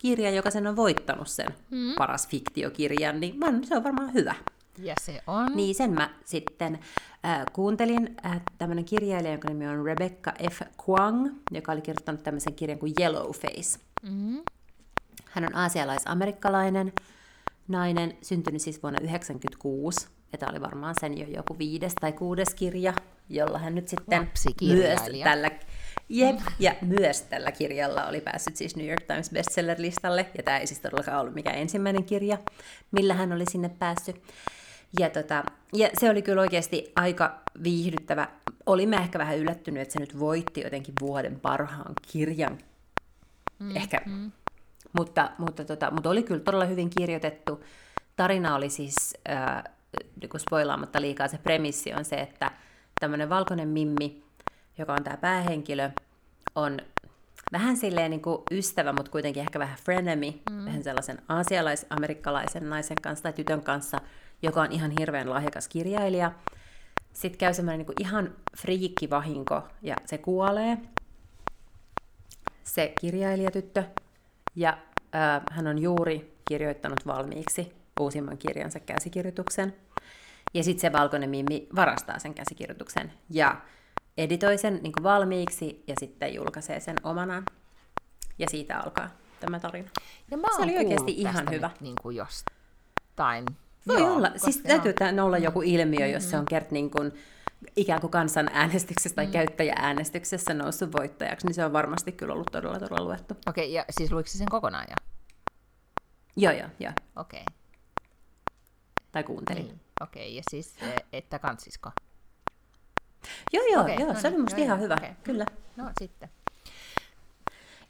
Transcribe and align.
kirja, 0.00 0.30
joka 0.30 0.50
sen 0.50 0.66
on 0.66 0.76
voittanut 0.76 1.28
sen 1.28 1.46
mm. 1.70 1.94
paras 1.98 2.28
fiktiokirjan, 2.28 3.20
niin 3.20 3.38
man, 3.38 3.64
se 3.64 3.76
on 3.76 3.84
varmaan 3.84 4.14
hyvä. 4.14 4.34
Ja 4.78 4.94
se 5.00 5.22
on. 5.26 5.52
Niin 5.54 5.74
sen 5.74 5.90
mä 5.90 6.10
sitten 6.24 6.78
äh, 7.24 7.44
kuuntelin. 7.52 8.16
Äh, 8.26 8.40
tämmöinen 8.58 8.84
kirjailija, 8.84 9.32
jonka 9.32 9.48
nimi 9.48 9.68
on 9.68 9.84
Rebecca 9.84 10.32
F. 10.50 10.62
Kwang, 10.84 11.28
joka 11.50 11.72
oli 11.72 11.80
kirjoittanut 11.80 12.22
tämmöisen 12.22 12.54
kirjan 12.54 12.78
kuin 12.78 12.92
Yellowface. 13.00 13.78
Mm-hmm. 14.02 14.42
Hän 15.24 15.44
on 15.44 15.54
aasialais-amerikkalainen 15.54 16.92
nainen, 17.68 18.16
syntynyt 18.22 18.62
siis 18.62 18.82
vuonna 18.82 18.98
1996. 18.98 20.08
Ja 20.32 20.38
tämä 20.38 20.50
oli 20.50 20.60
varmaan 20.60 20.94
sen 21.00 21.18
jo 21.18 21.26
joku 21.26 21.58
viides 21.58 21.94
tai 21.94 22.12
kuudes 22.12 22.54
kirja, 22.54 22.94
jolla 23.28 23.58
hän 23.58 23.74
nyt 23.74 23.88
sitten 23.88 24.30
myös 24.60 25.00
tällä, 25.24 25.50
Jep, 26.08 26.40
ja 26.58 26.74
myös 26.80 27.22
tällä 27.22 27.52
kirjalla 27.52 28.06
oli 28.06 28.20
päässyt 28.20 28.56
siis 28.56 28.76
New 28.76 28.88
York 28.88 29.02
Times 29.02 29.30
bestseller-listalle, 29.30 30.26
ja 30.36 30.42
tämä 30.42 30.58
ei 30.58 30.66
siis 30.66 30.80
todellakaan 30.80 31.20
ollut 31.20 31.34
mikään 31.34 31.56
ensimmäinen 31.56 32.04
kirja, 32.04 32.38
millä 32.90 33.14
hän 33.14 33.32
oli 33.32 33.44
sinne 33.50 33.68
päässyt. 33.68 34.22
Ja, 34.98 35.10
tota, 35.10 35.44
ja 35.72 35.90
se 35.98 36.10
oli 36.10 36.22
kyllä 36.22 36.42
oikeasti 36.42 36.92
aika 36.96 37.40
viihdyttävä. 37.62 38.28
Olimme 38.66 38.96
ehkä 38.96 39.18
vähän 39.18 39.38
yllättynyt, 39.38 39.82
että 39.82 39.92
se 39.92 40.00
nyt 40.00 40.18
voitti 40.18 40.60
jotenkin 40.60 40.94
vuoden 41.00 41.40
parhaan 41.40 41.92
kirjan. 42.12 42.58
Mm, 43.58 43.76
ehkä. 43.76 44.00
Mm. 44.06 44.32
Mutta, 44.92 45.30
mutta, 45.38 45.64
tota, 45.64 45.90
mutta 45.90 46.10
oli 46.10 46.22
kyllä 46.22 46.40
todella 46.40 46.64
hyvin 46.64 46.90
kirjoitettu. 46.90 47.64
Tarina 48.16 48.54
oli 48.54 48.70
siis, 48.70 49.14
äh, 49.30 49.64
niin 50.20 50.40
spoilaamatta 50.40 51.00
liikaa, 51.00 51.28
se 51.28 51.38
premissi 51.38 51.94
on 51.94 52.04
se, 52.04 52.16
että 52.16 52.50
tämmöinen 53.00 53.28
valkoinen 53.28 53.68
mimmi, 53.68 54.24
joka 54.78 54.92
on 54.92 55.04
tämä 55.04 55.16
päähenkilö, 55.16 55.90
on 56.54 56.78
vähän 57.52 57.76
silleen 57.76 58.10
niin 58.10 58.22
kuin 58.22 58.42
ystävä, 58.50 58.92
mutta 58.92 59.10
kuitenkin 59.10 59.40
ehkä 59.40 59.58
vähän 59.58 59.78
frenemy, 59.84 60.32
mm. 60.50 60.64
vähän 60.64 60.84
sellaisen 60.84 61.22
aasialais-amerikkalaisen 61.28 62.70
naisen 62.70 63.00
kanssa 63.00 63.22
tai 63.22 63.32
tytön 63.32 63.62
kanssa, 63.62 64.00
joka 64.42 64.62
on 64.62 64.72
ihan 64.72 64.90
hirveän 64.90 65.30
lahjakas 65.30 65.68
kirjailija. 65.68 66.32
Sitten 67.12 67.38
käy 67.38 67.54
semmoinen 67.54 67.78
niin 67.78 67.86
kuin 67.86 67.96
ihan 68.00 68.34
friikkivahinko 68.56 69.62
ja 69.82 69.96
se 70.04 70.18
kuolee, 70.18 70.78
se 72.64 72.94
kirjailijatyttö, 73.00 73.84
ja 74.56 74.78
äh, 75.14 75.42
hän 75.50 75.66
on 75.66 75.78
juuri 75.78 76.34
kirjoittanut 76.44 77.06
valmiiksi 77.06 77.72
uusimman 78.00 78.38
kirjansa 78.38 78.80
käsikirjoituksen. 78.80 79.76
Ja 80.54 80.64
sitten 80.64 80.80
se 80.80 80.92
valkoinen 80.92 81.30
mimmi 81.30 81.68
varastaa 81.76 82.18
sen 82.18 82.34
käsikirjoituksen 82.34 83.12
ja 83.30 83.56
editoi 84.18 84.58
sen 84.58 84.80
niin 84.82 84.92
valmiiksi 85.02 85.84
ja 85.86 85.94
sitten 85.98 86.34
julkaisee 86.34 86.80
sen 86.80 86.96
omanaan. 87.02 87.44
Ja 88.38 88.46
siitä 88.50 88.78
alkaa 88.78 89.10
tämä 89.40 89.60
tarina. 89.60 89.90
Ja 90.30 90.36
mä 90.36 90.48
se 90.56 90.62
oli 90.62 90.76
oikeasti 90.76 91.12
ihan 91.12 91.50
hyvä. 91.50 91.70
Niin 91.80 91.94
kuin 92.02 92.16
jostain. 92.16 93.44
Voi 93.88 94.00
joo, 94.00 94.14
olla. 94.14 94.30
Siis 94.36 94.56
täytyy 94.56 94.94
joo. 95.16 95.26
olla 95.26 95.38
joku 95.38 95.62
ilmiö, 95.62 96.00
mm-hmm. 96.00 96.14
jos 96.14 96.30
se 96.30 96.38
on 96.38 96.44
kert 96.44 96.70
niin 96.70 96.90
kuin, 96.90 97.12
ikään 97.76 98.00
kuin 98.00 98.10
kansanäänestyksessä 98.10 99.16
tai 99.16 99.26
mm. 99.26 99.32
käyttäjääänestyksessä 99.32 100.54
noussut 100.54 100.92
voittajaksi, 100.92 101.46
niin 101.46 101.54
se 101.54 101.64
on 101.64 101.72
varmasti 101.72 102.12
kyllä 102.12 102.32
ollut 102.32 102.52
todella 102.52 102.78
todella 102.78 103.04
luettu. 103.04 103.34
Okei, 103.46 103.64
okay, 103.64 103.74
ja 103.74 103.84
siis 103.90 104.12
luiko 104.12 104.28
sen 104.28 104.48
kokonaan 104.50 104.86
jo? 104.90 104.96
Joo, 106.36 106.52
joo, 106.52 106.68
joo. 106.80 106.92
Okei. 107.16 107.40
Okay. 107.40 107.54
Tai 109.12 109.24
kuuntelin. 109.24 109.66
Niin. 109.66 109.80
Okei, 110.00 110.22
okay, 110.22 110.36
ja 110.36 110.42
siis, 110.50 110.74
e, 110.82 110.96
että 111.12 111.38
kansisko? 111.38 111.90
Joo, 113.52 113.64
joo, 113.72 113.82
okay, 113.82 113.94
joo 113.94 114.12
no 114.12 114.20
se 114.20 114.28
niin, 114.28 114.34
oli 114.34 114.42
musta 114.42 114.60
joo, 114.60 114.64
ihan 114.64 114.80
hyvä, 114.80 114.94
okay. 114.94 115.10
kyllä. 115.22 115.46
No 115.76 115.84
sitten. 115.98 116.28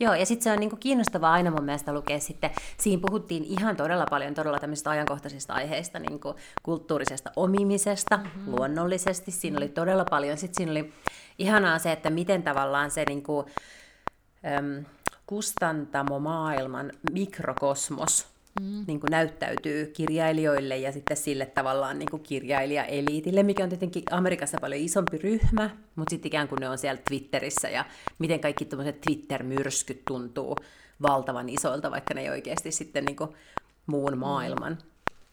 Joo, 0.00 0.14
ja 0.14 0.26
sitten 0.26 0.44
se 0.44 0.52
on 0.52 0.58
niinku 0.60 0.76
kiinnostavaa 0.76 1.32
aina 1.32 1.50
mun 1.50 1.64
mielestä 1.64 1.92
lukea 1.92 2.20
sitten, 2.20 2.50
siinä 2.78 3.02
puhuttiin 3.06 3.44
ihan 3.44 3.76
todella 3.76 4.06
paljon 4.10 4.34
todella 4.34 4.58
tämmöisistä 4.58 4.90
ajankohtaisista 4.90 5.54
aiheista, 5.54 5.98
niin 5.98 6.20
kuin 6.20 6.36
kulttuurisesta 6.62 7.30
omimisesta, 7.36 8.16
mm-hmm. 8.16 8.54
luonnollisesti, 8.56 9.30
siinä 9.30 9.56
oli 9.56 9.68
todella 9.68 10.04
paljon, 10.10 10.38
sitten 10.38 10.56
siinä 10.56 10.70
oli 10.70 10.92
ihanaa 11.38 11.78
se, 11.78 11.92
että 11.92 12.10
miten 12.10 12.42
tavallaan 12.42 12.90
se 12.90 13.04
niinku, 13.04 13.46
äm, 14.58 14.84
kustantamo 15.26 16.18
maailman 16.18 16.92
mikrokosmos 17.12 18.33
mm. 18.60 18.84
niin 18.86 19.00
kuin 19.00 19.10
näyttäytyy 19.10 19.86
kirjailijoille 19.86 20.76
ja 20.76 20.92
sitten 20.92 21.16
sille 21.16 21.46
tavallaan 21.46 21.98
niin 21.98 22.10
kuin 22.10 22.22
kirjailijaeliitille, 22.22 23.42
mikä 23.42 23.62
on 23.62 23.68
tietenkin 23.68 24.02
Amerikassa 24.10 24.58
paljon 24.60 24.80
isompi 24.80 25.18
ryhmä, 25.18 25.70
mutta 25.96 26.10
sitten 26.10 26.28
ikään 26.28 26.48
kuin 26.48 26.60
ne 26.60 26.68
on 26.68 26.78
siellä 26.78 27.02
Twitterissä 27.08 27.68
ja 27.68 27.84
miten 28.18 28.40
kaikki 28.40 28.64
tämmöiset 28.64 29.00
Twitter-myrskyt 29.00 30.04
tuntuu 30.04 30.56
valtavan 31.02 31.48
isoilta, 31.48 31.90
vaikka 31.90 32.14
ne 32.14 32.20
ei 32.20 32.30
oikeasti 32.30 32.72
sitten 32.72 33.04
niin 33.04 33.16
kuin 33.16 33.30
muun 33.86 34.12
mm. 34.12 34.18
maailman 34.18 34.78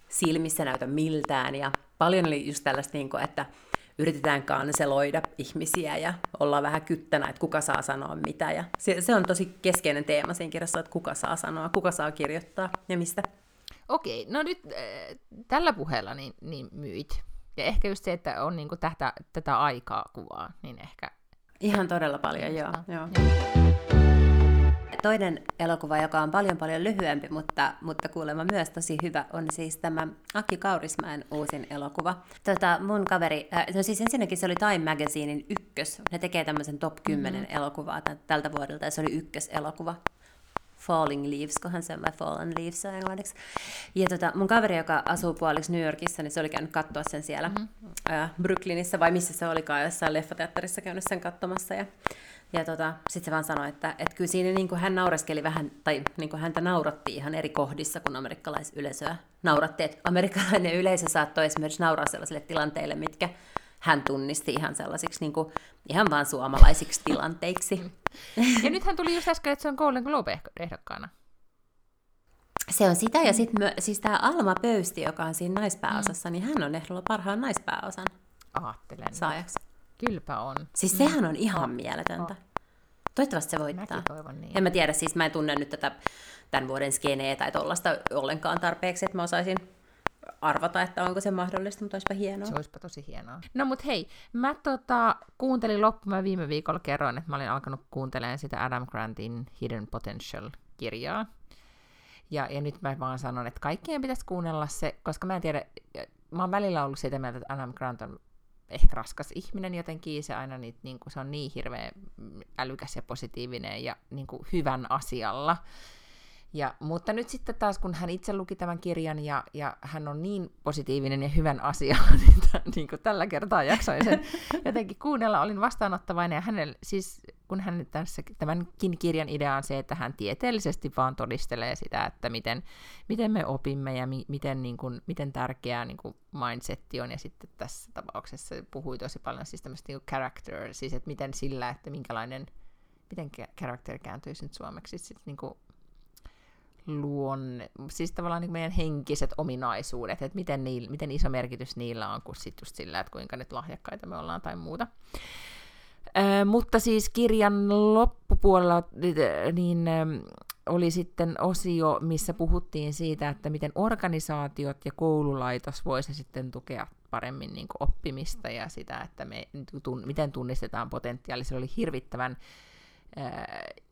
silmissä 0.09 0.65
näytä 0.65 0.87
miltään. 0.87 1.55
Ja 1.55 1.71
paljon 1.97 2.25
oli 2.25 2.47
just 2.47 2.63
tällaista, 2.63 2.97
niin 2.97 3.09
kuin, 3.09 3.23
että 3.23 3.45
yritetään 3.97 4.43
kanseloida 4.43 5.21
ihmisiä 5.37 5.97
ja 5.97 6.13
olla 6.39 6.61
vähän 6.61 6.81
kyttänä, 6.81 7.29
että 7.29 7.39
kuka 7.39 7.61
saa 7.61 7.81
sanoa 7.81 8.15
mitä. 8.15 8.51
Ja 8.51 8.63
se, 8.77 9.01
se 9.01 9.15
on 9.15 9.23
tosi 9.23 9.57
keskeinen 9.61 10.03
teema 10.03 10.33
siinä 10.33 10.51
kirjassa, 10.51 10.79
että 10.79 10.91
kuka 10.91 11.13
saa 11.13 11.35
sanoa, 11.35 11.69
kuka 11.69 11.91
saa 11.91 12.11
kirjoittaa 12.11 12.69
ja 12.89 12.97
mistä. 12.97 13.23
Okei, 13.87 14.25
no 14.29 14.43
nyt 14.43 14.59
äh, 14.65 15.17
tällä 15.47 15.73
puheella 15.73 16.13
niin, 16.13 16.33
niin 16.41 16.69
myit. 16.71 17.21
Ja 17.57 17.63
ehkä 17.63 17.87
just 17.87 18.03
se, 18.03 18.13
että 18.13 18.43
on 18.43 18.55
niinku 18.55 18.75
tätä, 18.75 19.13
tätä 19.33 19.59
aikaa 19.59 20.05
kuvaa, 20.13 20.53
niin 20.61 20.79
ehkä... 20.79 21.11
Ihan 21.59 21.87
todella 21.87 22.17
paljon, 22.17 22.55
joo. 22.55 22.71
joo. 22.87 23.07
joo 23.15 23.71
toinen 25.01 25.43
elokuva, 25.59 25.97
joka 25.97 26.21
on 26.21 26.31
paljon 26.31 26.57
paljon 26.57 26.83
lyhyempi, 26.83 27.29
mutta, 27.29 27.73
mutta 27.81 28.09
kuulemma 28.09 28.45
myös 28.51 28.69
tosi 28.69 28.97
hyvä, 29.03 29.25
on 29.33 29.45
siis 29.53 29.77
tämä 29.77 30.07
Akki 30.33 30.57
Kaurismäen 30.57 31.25
uusin 31.31 31.67
elokuva. 31.69 32.21
Tota, 32.43 32.79
mun 32.79 33.05
kaveri, 33.05 33.49
äh, 33.53 33.65
no 33.75 33.83
siis 33.83 34.01
ensinnäkin 34.01 34.37
se 34.37 34.45
oli 34.45 34.55
Time 34.55 34.91
Magazinein 34.91 35.45
ykkös. 35.49 36.01
Ne 36.11 36.19
tekee 36.19 36.45
tämmöisen 36.45 36.79
top 36.79 36.97
10 37.03 37.41
mm-hmm. 37.41 37.55
elokuvaa 37.55 38.01
tältä 38.27 38.51
vuodelta, 38.51 38.85
ja 38.85 38.91
se 38.91 39.01
oli 39.01 39.11
ykköselokuva. 39.11 39.95
Falling 40.77 41.25
Leaves, 41.25 41.59
kohan 41.59 41.83
se 41.83 41.93
on, 41.93 42.01
vai 42.01 42.11
Fallen 42.11 42.53
Leaves 42.57 42.85
on 42.85 42.93
englanniksi. 42.93 43.33
Ja 43.95 44.07
tota, 44.09 44.31
mun 44.35 44.47
kaveri, 44.47 44.77
joka 44.77 45.03
asuu 45.05 45.33
puoliksi 45.33 45.71
New 45.71 45.83
Yorkissa, 45.83 46.23
niin 46.23 46.31
se 46.31 46.39
oli 46.39 46.49
käynyt 46.49 46.71
katsoa 46.71 47.03
sen 47.09 47.23
siellä 47.23 47.49
mm-hmm. 47.49 47.67
äh, 48.11 48.31
Brooklynissa, 48.41 48.99
vai 48.99 49.11
missä 49.11 49.33
se 49.33 49.47
olikaan, 49.47 49.83
jossain 49.83 50.13
leffateatterissa 50.13 50.81
käynyt 50.81 51.03
sen 51.09 51.21
katsomassa. 51.21 51.73
Ja 51.73 51.85
ja 52.53 52.65
tota, 52.65 52.93
sitten 53.09 53.25
se 53.25 53.31
vaan 53.31 53.43
sanoi, 53.43 53.69
että, 53.69 53.95
että 53.99 54.15
kyllä 54.15 54.27
siinä 54.27 54.51
niin 54.53 54.67
kuin 54.67 54.81
hän 54.81 54.95
naureskeli 54.95 55.43
vähän, 55.43 55.71
tai 55.83 56.01
niin 56.17 56.29
kuin 56.29 56.39
häntä 56.39 56.61
nauratti 56.61 57.15
ihan 57.15 57.35
eri 57.35 57.49
kohdissa, 57.49 57.99
kun 57.99 58.15
amerikkalaisyleisöä 58.15 59.15
nauratti. 59.43 59.83
Että 59.83 59.97
amerikkalainen 60.03 60.75
yleisö 60.75 61.09
saattoi 61.09 61.45
esimerkiksi 61.45 61.81
nauraa 61.81 62.07
sellaisille 62.07 62.41
tilanteille, 62.41 62.95
mitkä 62.95 63.29
hän 63.79 64.01
tunnisti 64.01 64.53
ihan 64.53 64.75
sellaisiksi 64.75 65.19
niin 65.21 65.33
kuin, 65.33 65.53
ihan 65.89 66.07
vaan 66.09 66.25
suomalaisiksi 66.25 67.01
tilanteiksi. 67.05 67.91
Ja 68.63 68.69
nythän 68.69 68.95
tuli 68.95 69.15
just 69.15 69.27
äsken, 69.27 69.53
että 69.53 69.63
se 69.63 69.69
on 69.69 69.75
Golden 69.75 70.03
Globe-ehdokkaana. 70.03 71.09
Se 72.69 72.89
on 72.89 72.95
sitä, 72.95 73.17
ja 73.17 73.33
sitten 73.33 73.73
siis 73.79 73.99
tämä 73.99 74.19
Alma 74.21 74.55
Pöysti, 74.61 75.01
joka 75.01 75.23
on 75.23 75.33
siinä 75.33 75.61
naispääosassa, 75.61 76.29
mm. 76.29 76.33
niin 76.33 76.43
hän 76.43 76.63
on 76.63 76.75
ehdolla 76.75 77.01
parhaan 77.07 77.41
naispääosan 77.41 78.05
Aattelen. 78.53 79.13
saajaksi. 79.13 79.70
Kylpä 80.05 80.39
on. 80.39 80.55
Siis 80.75 80.97
sehän 80.97 81.25
on 81.25 81.35
ihan 81.35 81.69
mm. 81.69 81.75
mieletöntä. 81.75 82.35
Toivottavasti 83.15 83.51
se 83.51 83.59
voittaa. 83.59 83.85
Mäkin 83.85 84.03
toivon 84.03 84.41
niin. 84.41 84.57
En 84.57 84.63
mä 84.63 84.69
tiedä, 84.69 84.93
siis 84.93 85.15
mä 85.15 85.25
en 85.25 85.31
tunne 85.31 85.55
nyt 85.55 85.69
tätä 85.69 85.91
tämän 86.51 86.67
vuoden 86.67 86.91
skeneä 86.91 87.35
tai 87.35 87.51
tollasta 87.51 87.97
ollenkaan 88.11 88.59
tarpeeksi, 88.61 89.05
että 89.05 89.17
mä 89.17 89.23
osaisin 89.23 89.57
arvata, 90.41 90.81
että 90.81 91.03
onko 91.03 91.21
se 91.21 91.31
mahdollista, 91.31 91.83
mutta 91.83 91.95
olisipa 91.95 92.13
hienoa. 92.13 92.47
Se 92.47 92.55
olisipa 92.55 92.79
tosi 92.79 93.07
hienoa. 93.07 93.41
No 93.53 93.65
mut 93.65 93.85
hei, 93.85 94.07
mä 94.33 94.55
tota, 94.63 95.15
kuuntelin 95.37 95.81
loppuun, 95.81 96.15
mä 96.15 96.23
viime 96.23 96.47
viikolla 96.47 96.79
kerroin, 96.79 97.17
että 97.17 97.29
mä 97.29 97.35
olin 97.35 97.49
alkanut 97.49 97.81
kuuntelemaan 97.91 98.37
sitä 98.37 98.65
Adam 98.65 98.85
Grantin 98.85 99.45
Hidden 99.61 99.87
Potential-kirjaa. 99.87 101.25
Ja, 102.31 102.47
ja 102.49 102.61
nyt 102.61 102.81
mä 102.81 102.99
vaan 102.99 103.19
sanon, 103.19 103.47
että 103.47 103.59
kaikkien 103.59 104.01
pitäisi 104.01 104.25
kuunnella 104.25 104.67
se, 104.67 104.95
koska 105.03 105.27
mä 105.27 105.35
en 105.35 105.41
tiedä, 105.41 105.65
mä 106.31 106.43
oon 106.43 106.51
välillä 106.51 106.85
ollut 106.85 106.99
sitä 106.99 107.19
mieltä, 107.19 107.37
että 107.37 107.53
Adam 107.53 107.73
Grant 107.73 108.01
on 108.01 108.19
ehkä 108.71 108.87
raskas 108.93 109.31
ihminen 109.35 109.75
jotenkin, 109.75 110.23
se 110.23 110.35
aina 110.35 110.57
niin, 110.57 110.75
niin 110.83 110.99
kuin, 110.99 111.13
se 111.13 111.19
on 111.19 111.31
niin 111.31 111.51
hirveän 111.55 111.91
älykäs 112.57 112.95
ja 112.95 113.01
positiivinen 113.01 113.83
ja 113.83 113.95
niin 114.09 114.27
kuin 114.27 114.45
hyvän 114.53 114.91
asialla. 114.91 115.57
Ja, 116.53 116.75
mutta 116.79 117.13
nyt 117.13 117.29
sitten 117.29 117.55
taas, 117.55 117.79
kun 117.79 117.93
hän 117.93 118.09
itse 118.09 118.33
luki 118.33 118.55
tämän 118.55 118.79
kirjan 118.79 119.19
ja, 119.19 119.43
ja 119.53 119.77
hän 119.81 120.07
on 120.07 120.23
niin 120.23 120.51
positiivinen 120.63 121.23
ja 121.23 121.29
hyvän 121.29 121.59
asia, 121.59 121.97
niin, 122.11 122.41
t- 122.41 122.75
niin 122.75 122.87
kuin 122.87 123.01
tällä 123.01 123.27
kertaa 123.27 123.63
jaksoin 123.63 124.03
sen 124.03 124.21
jotenkin 124.65 124.99
kuunnella, 124.99 125.41
olin 125.41 125.61
vastaanottavainen 125.61 126.35
ja 126.35 126.41
hänellä, 126.41 126.75
siis 126.83 127.21
kun 127.47 127.59
hän 127.59 127.87
tässä, 127.91 128.21
tämänkin 128.37 128.97
kirjan 128.97 129.29
idea 129.29 129.55
on 129.55 129.63
se, 129.63 129.79
että 129.79 129.95
hän 129.95 130.13
tieteellisesti 130.13 130.91
vaan 130.97 131.15
todistelee 131.15 131.75
sitä, 131.75 132.05
että 132.05 132.29
miten, 132.29 132.63
miten 133.09 133.31
me 133.31 133.45
opimme 133.45 133.97
ja 133.97 134.07
mi, 134.07 134.25
miten, 134.27 134.61
niin 134.61 134.77
kuin, 134.77 135.01
miten 135.07 135.33
tärkeää 135.33 135.85
niin 135.85 135.97
kuin 135.97 136.15
mindsetti 136.31 137.01
on, 137.01 137.11
ja 137.11 137.17
sitten 137.17 137.49
tässä 137.57 137.91
tapauksessa 137.93 138.55
puhui 138.71 138.97
tosi 138.97 139.19
paljon 139.19 139.45
siis 139.45 139.61
tämmöistä 139.61 139.91
niin 139.93 140.01
character, 140.09 140.73
siis 140.73 140.93
että 140.93 141.07
miten 141.07 141.33
sillä, 141.33 141.69
että 141.69 141.89
minkälainen, 141.89 142.45
miten 143.09 143.31
character 143.57 143.99
kääntyisi 143.99 144.45
nyt 144.45 144.53
suomeksi, 144.53 144.97
siis 144.97 145.19
niin 145.25 145.37
kuin 145.37 145.53
luonne, 146.99 147.71
siis 147.89 148.11
tavallaan 148.11 148.41
niin 148.41 148.51
meidän 148.51 148.71
henkiset 148.71 149.33
ominaisuudet, 149.37 150.21
että 150.21 150.35
miten, 150.35 150.63
niil, 150.63 150.89
miten 150.89 151.11
iso 151.11 151.29
merkitys 151.29 151.75
niillä 151.75 152.13
on, 152.13 152.21
kuin 152.21 152.35
sit 152.35 152.61
just 152.61 152.75
sillä, 152.75 152.99
että 152.99 153.11
kuinka 153.11 153.37
nyt 153.37 153.51
lahjakkaita 153.51 154.07
me 154.07 154.17
ollaan 154.17 154.41
tai 154.41 154.55
muuta. 154.55 154.87
Ö, 156.17 156.45
mutta 156.45 156.79
siis 156.79 157.09
kirjan 157.09 157.93
loppupuolella 157.93 158.83
niin 159.53 159.89
oli 160.65 160.91
sitten 160.91 161.41
osio, 161.41 161.99
missä 162.01 162.33
puhuttiin 162.33 162.93
siitä, 162.93 163.29
että 163.29 163.49
miten 163.49 163.71
organisaatiot 163.75 164.85
ja 164.85 164.91
koululaitos 164.95 165.85
voisi 165.85 166.13
sitten 166.13 166.51
tukea 166.51 166.87
paremmin 167.09 167.53
niin 167.53 167.67
oppimista 167.79 168.49
ja 168.49 168.69
sitä, 168.69 169.01
että 169.01 169.25
me, 169.25 169.47
tun, 169.83 170.03
miten 170.05 170.31
tunnistetaan 170.31 170.89
potentiaali. 170.89 171.43
Se 171.43 171.55
oli 171.55 171.69
hirvittävän 171.77 172.37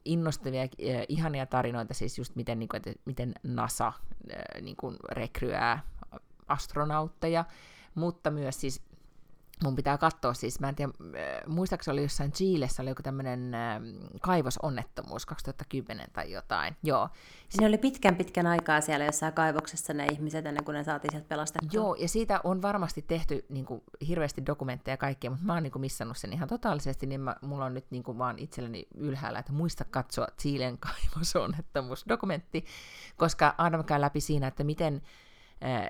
innostavia, 0.05 0.61
äh, 0.61 0.69
ihania 1.07 1.45
tarinoita, 1.45 1.93
siis 1.93 2.17
just 2.17 2.35
miten, 2.35 2.59
niin 2.59 2.69
kuin, 2.69 2.77
että 2.77 3.01
miten 3.05 3.33
NASA 3.43 3.87
äh, 3.87 4.61
niin 4.61 4.75
kuin 4.75 4.97
rekryää 5.11 5.83
astronautteja, 6.47 7.45
mutta 7.95 8.31
myös 8.31 8.61
siis 8.61 8.81
mun 9.63 9.75
pitää 9.75 9.97
katsoa 9.97 10.33
siis, 10.33 10.59
mä 10.59 10.69
en 10.69 10.75
tiedä, 10.75 10.91
äh, 10.91 11.41
muistaakseni 11.47 11.93
oli 11.93 12.01
jossain 12.01 12.31
Chiilessä, 12.31 12.81
oli 12.81 12.89
joku 12.89 13.03
tämmöinen 13.03 13.53
äh, 13.53 13.81
kaivosonnettomuus 14.21 15.25
2010 15.25 16.07
tai 16.13 16.31
jotain, 16.31 16.75
joo. 16.83 17.09
Ne 17.59 17.67
oli 17.67 17.77
pitkän 17.77 18.15
pitkän 18.15 18.47
aikaa 18.47 18.81
siellä 18.81 19.05
jossain 19.05 19.33
kaivoksessa 19.33 19.93
ne 19.93 20.05
ihmiset 20.05 20.45
ennen 20.45 20.63
kuin 20.63 20.73
ne 20.73 20.83
saatiin 20.83 21.11
sieltä 21.11 21.27
pelastettua. 21.27 21.69
Joo, 21.73 21.95
ja 21.95 22.07
siitä 22.07 22.41
on 22.43 22.61
varmasti 22.61 23.01
tehty 23.01 23.45
niin 23.49 23.65
kuin, 23.65 23.83
hirveästi 24.07 24.45
dokumentteja 24.45 24.93
ja 24.93 24.97
kaikkea, 24.97 25.29
mutta 25.29 25.45
mä 25.45 25.53
oon 25.53 25.63
niin 25.63 25.71
kuin, 25.71 25.81
missannut 25.81 26.17
sen 26.17 26.33
ihan 26.33 26.49
totaalisesti, 26.49 27.05
niin 27.05 27.21
mä, 27.21 27.35
mulla 27.41 27.65
on 27.65 27.73
nyt 27.73 27.85
niin 27.89 28.03
kuin, 28.03 28.17
vaan 28.17 28.39
itselleni 28.39 28.87
ylhäällä, 28.95 29.39
että 29.39 29.53
muista 29.53 29.85
katsoa 29.85 30.27
Chiilen 30.39 30.77
kaivosonnettomuusdokumentti, 30.87 32.65
koska 33.17 33.55
Adam 33.57 33.83
käy 33.83 34.01
läpi 34.01 34.21
siinä, 34.21 34.47
että 34.47 34.63
miten 34.63 35.01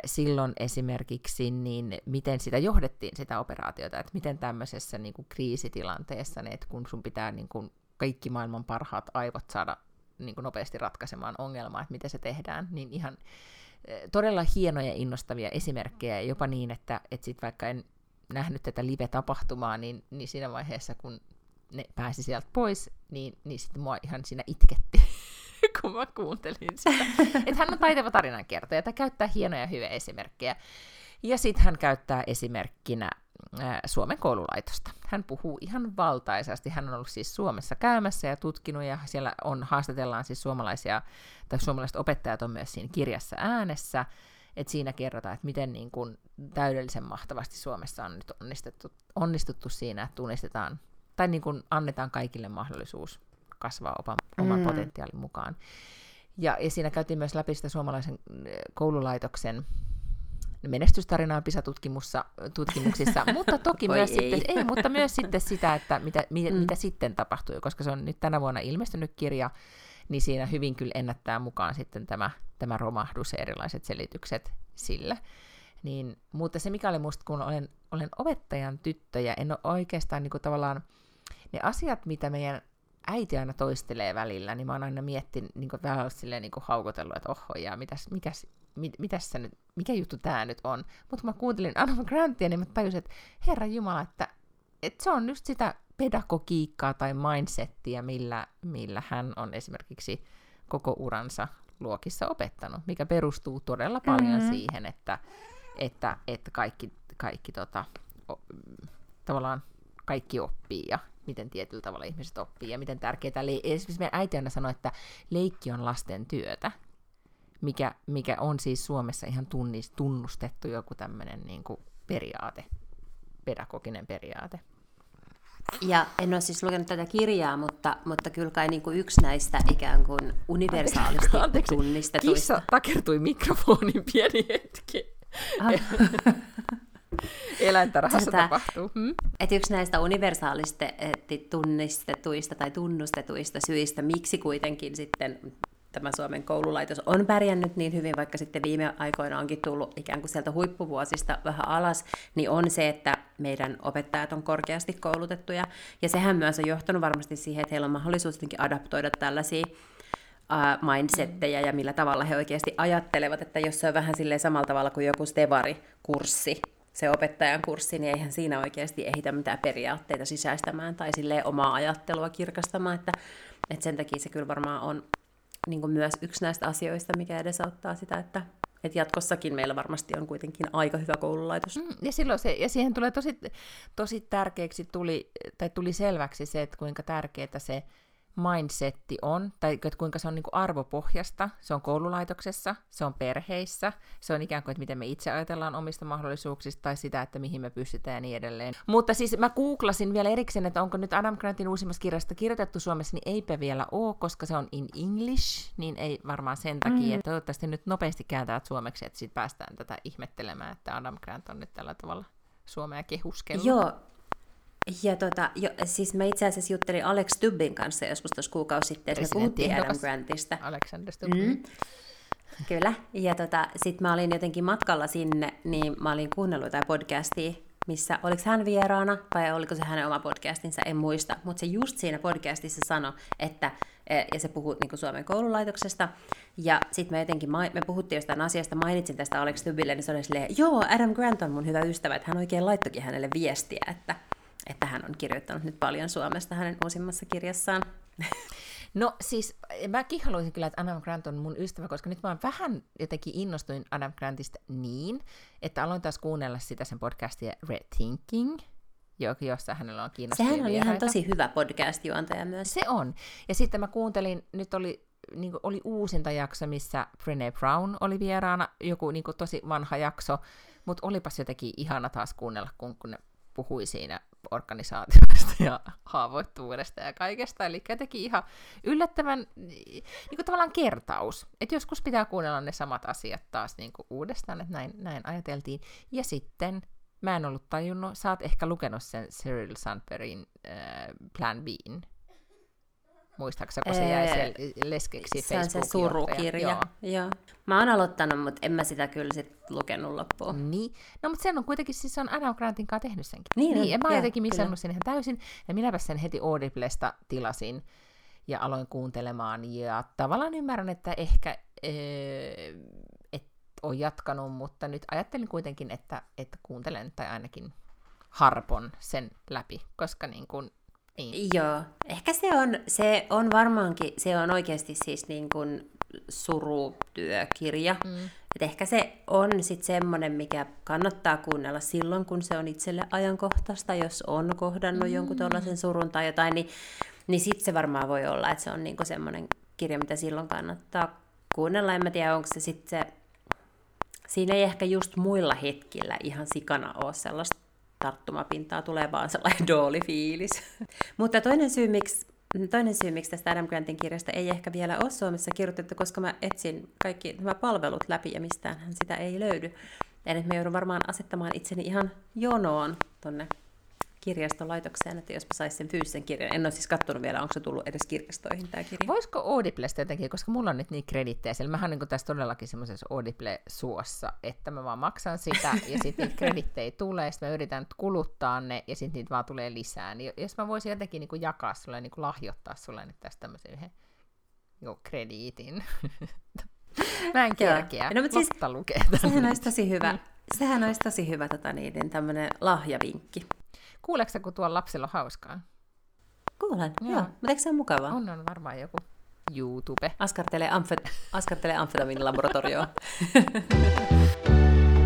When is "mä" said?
25.92-26.06, 84.68-84.74, 91.30-91.34, 92.60-92.66, 199.38-199.49, 216.13-216.24, 224.08-224.13, 226.00-226.12, 252.23-252.38, 263.79-263.88, 287.21-287.36, 297.65-297.80, 298.71-298.84, 304.04-304.15, 342.03-342.12, 356.22-356.36, 360.44-360.56, 365.43-365.53, 374.71-374.84, 377.49-377.53, 380.58-380.67, 387.34-387.45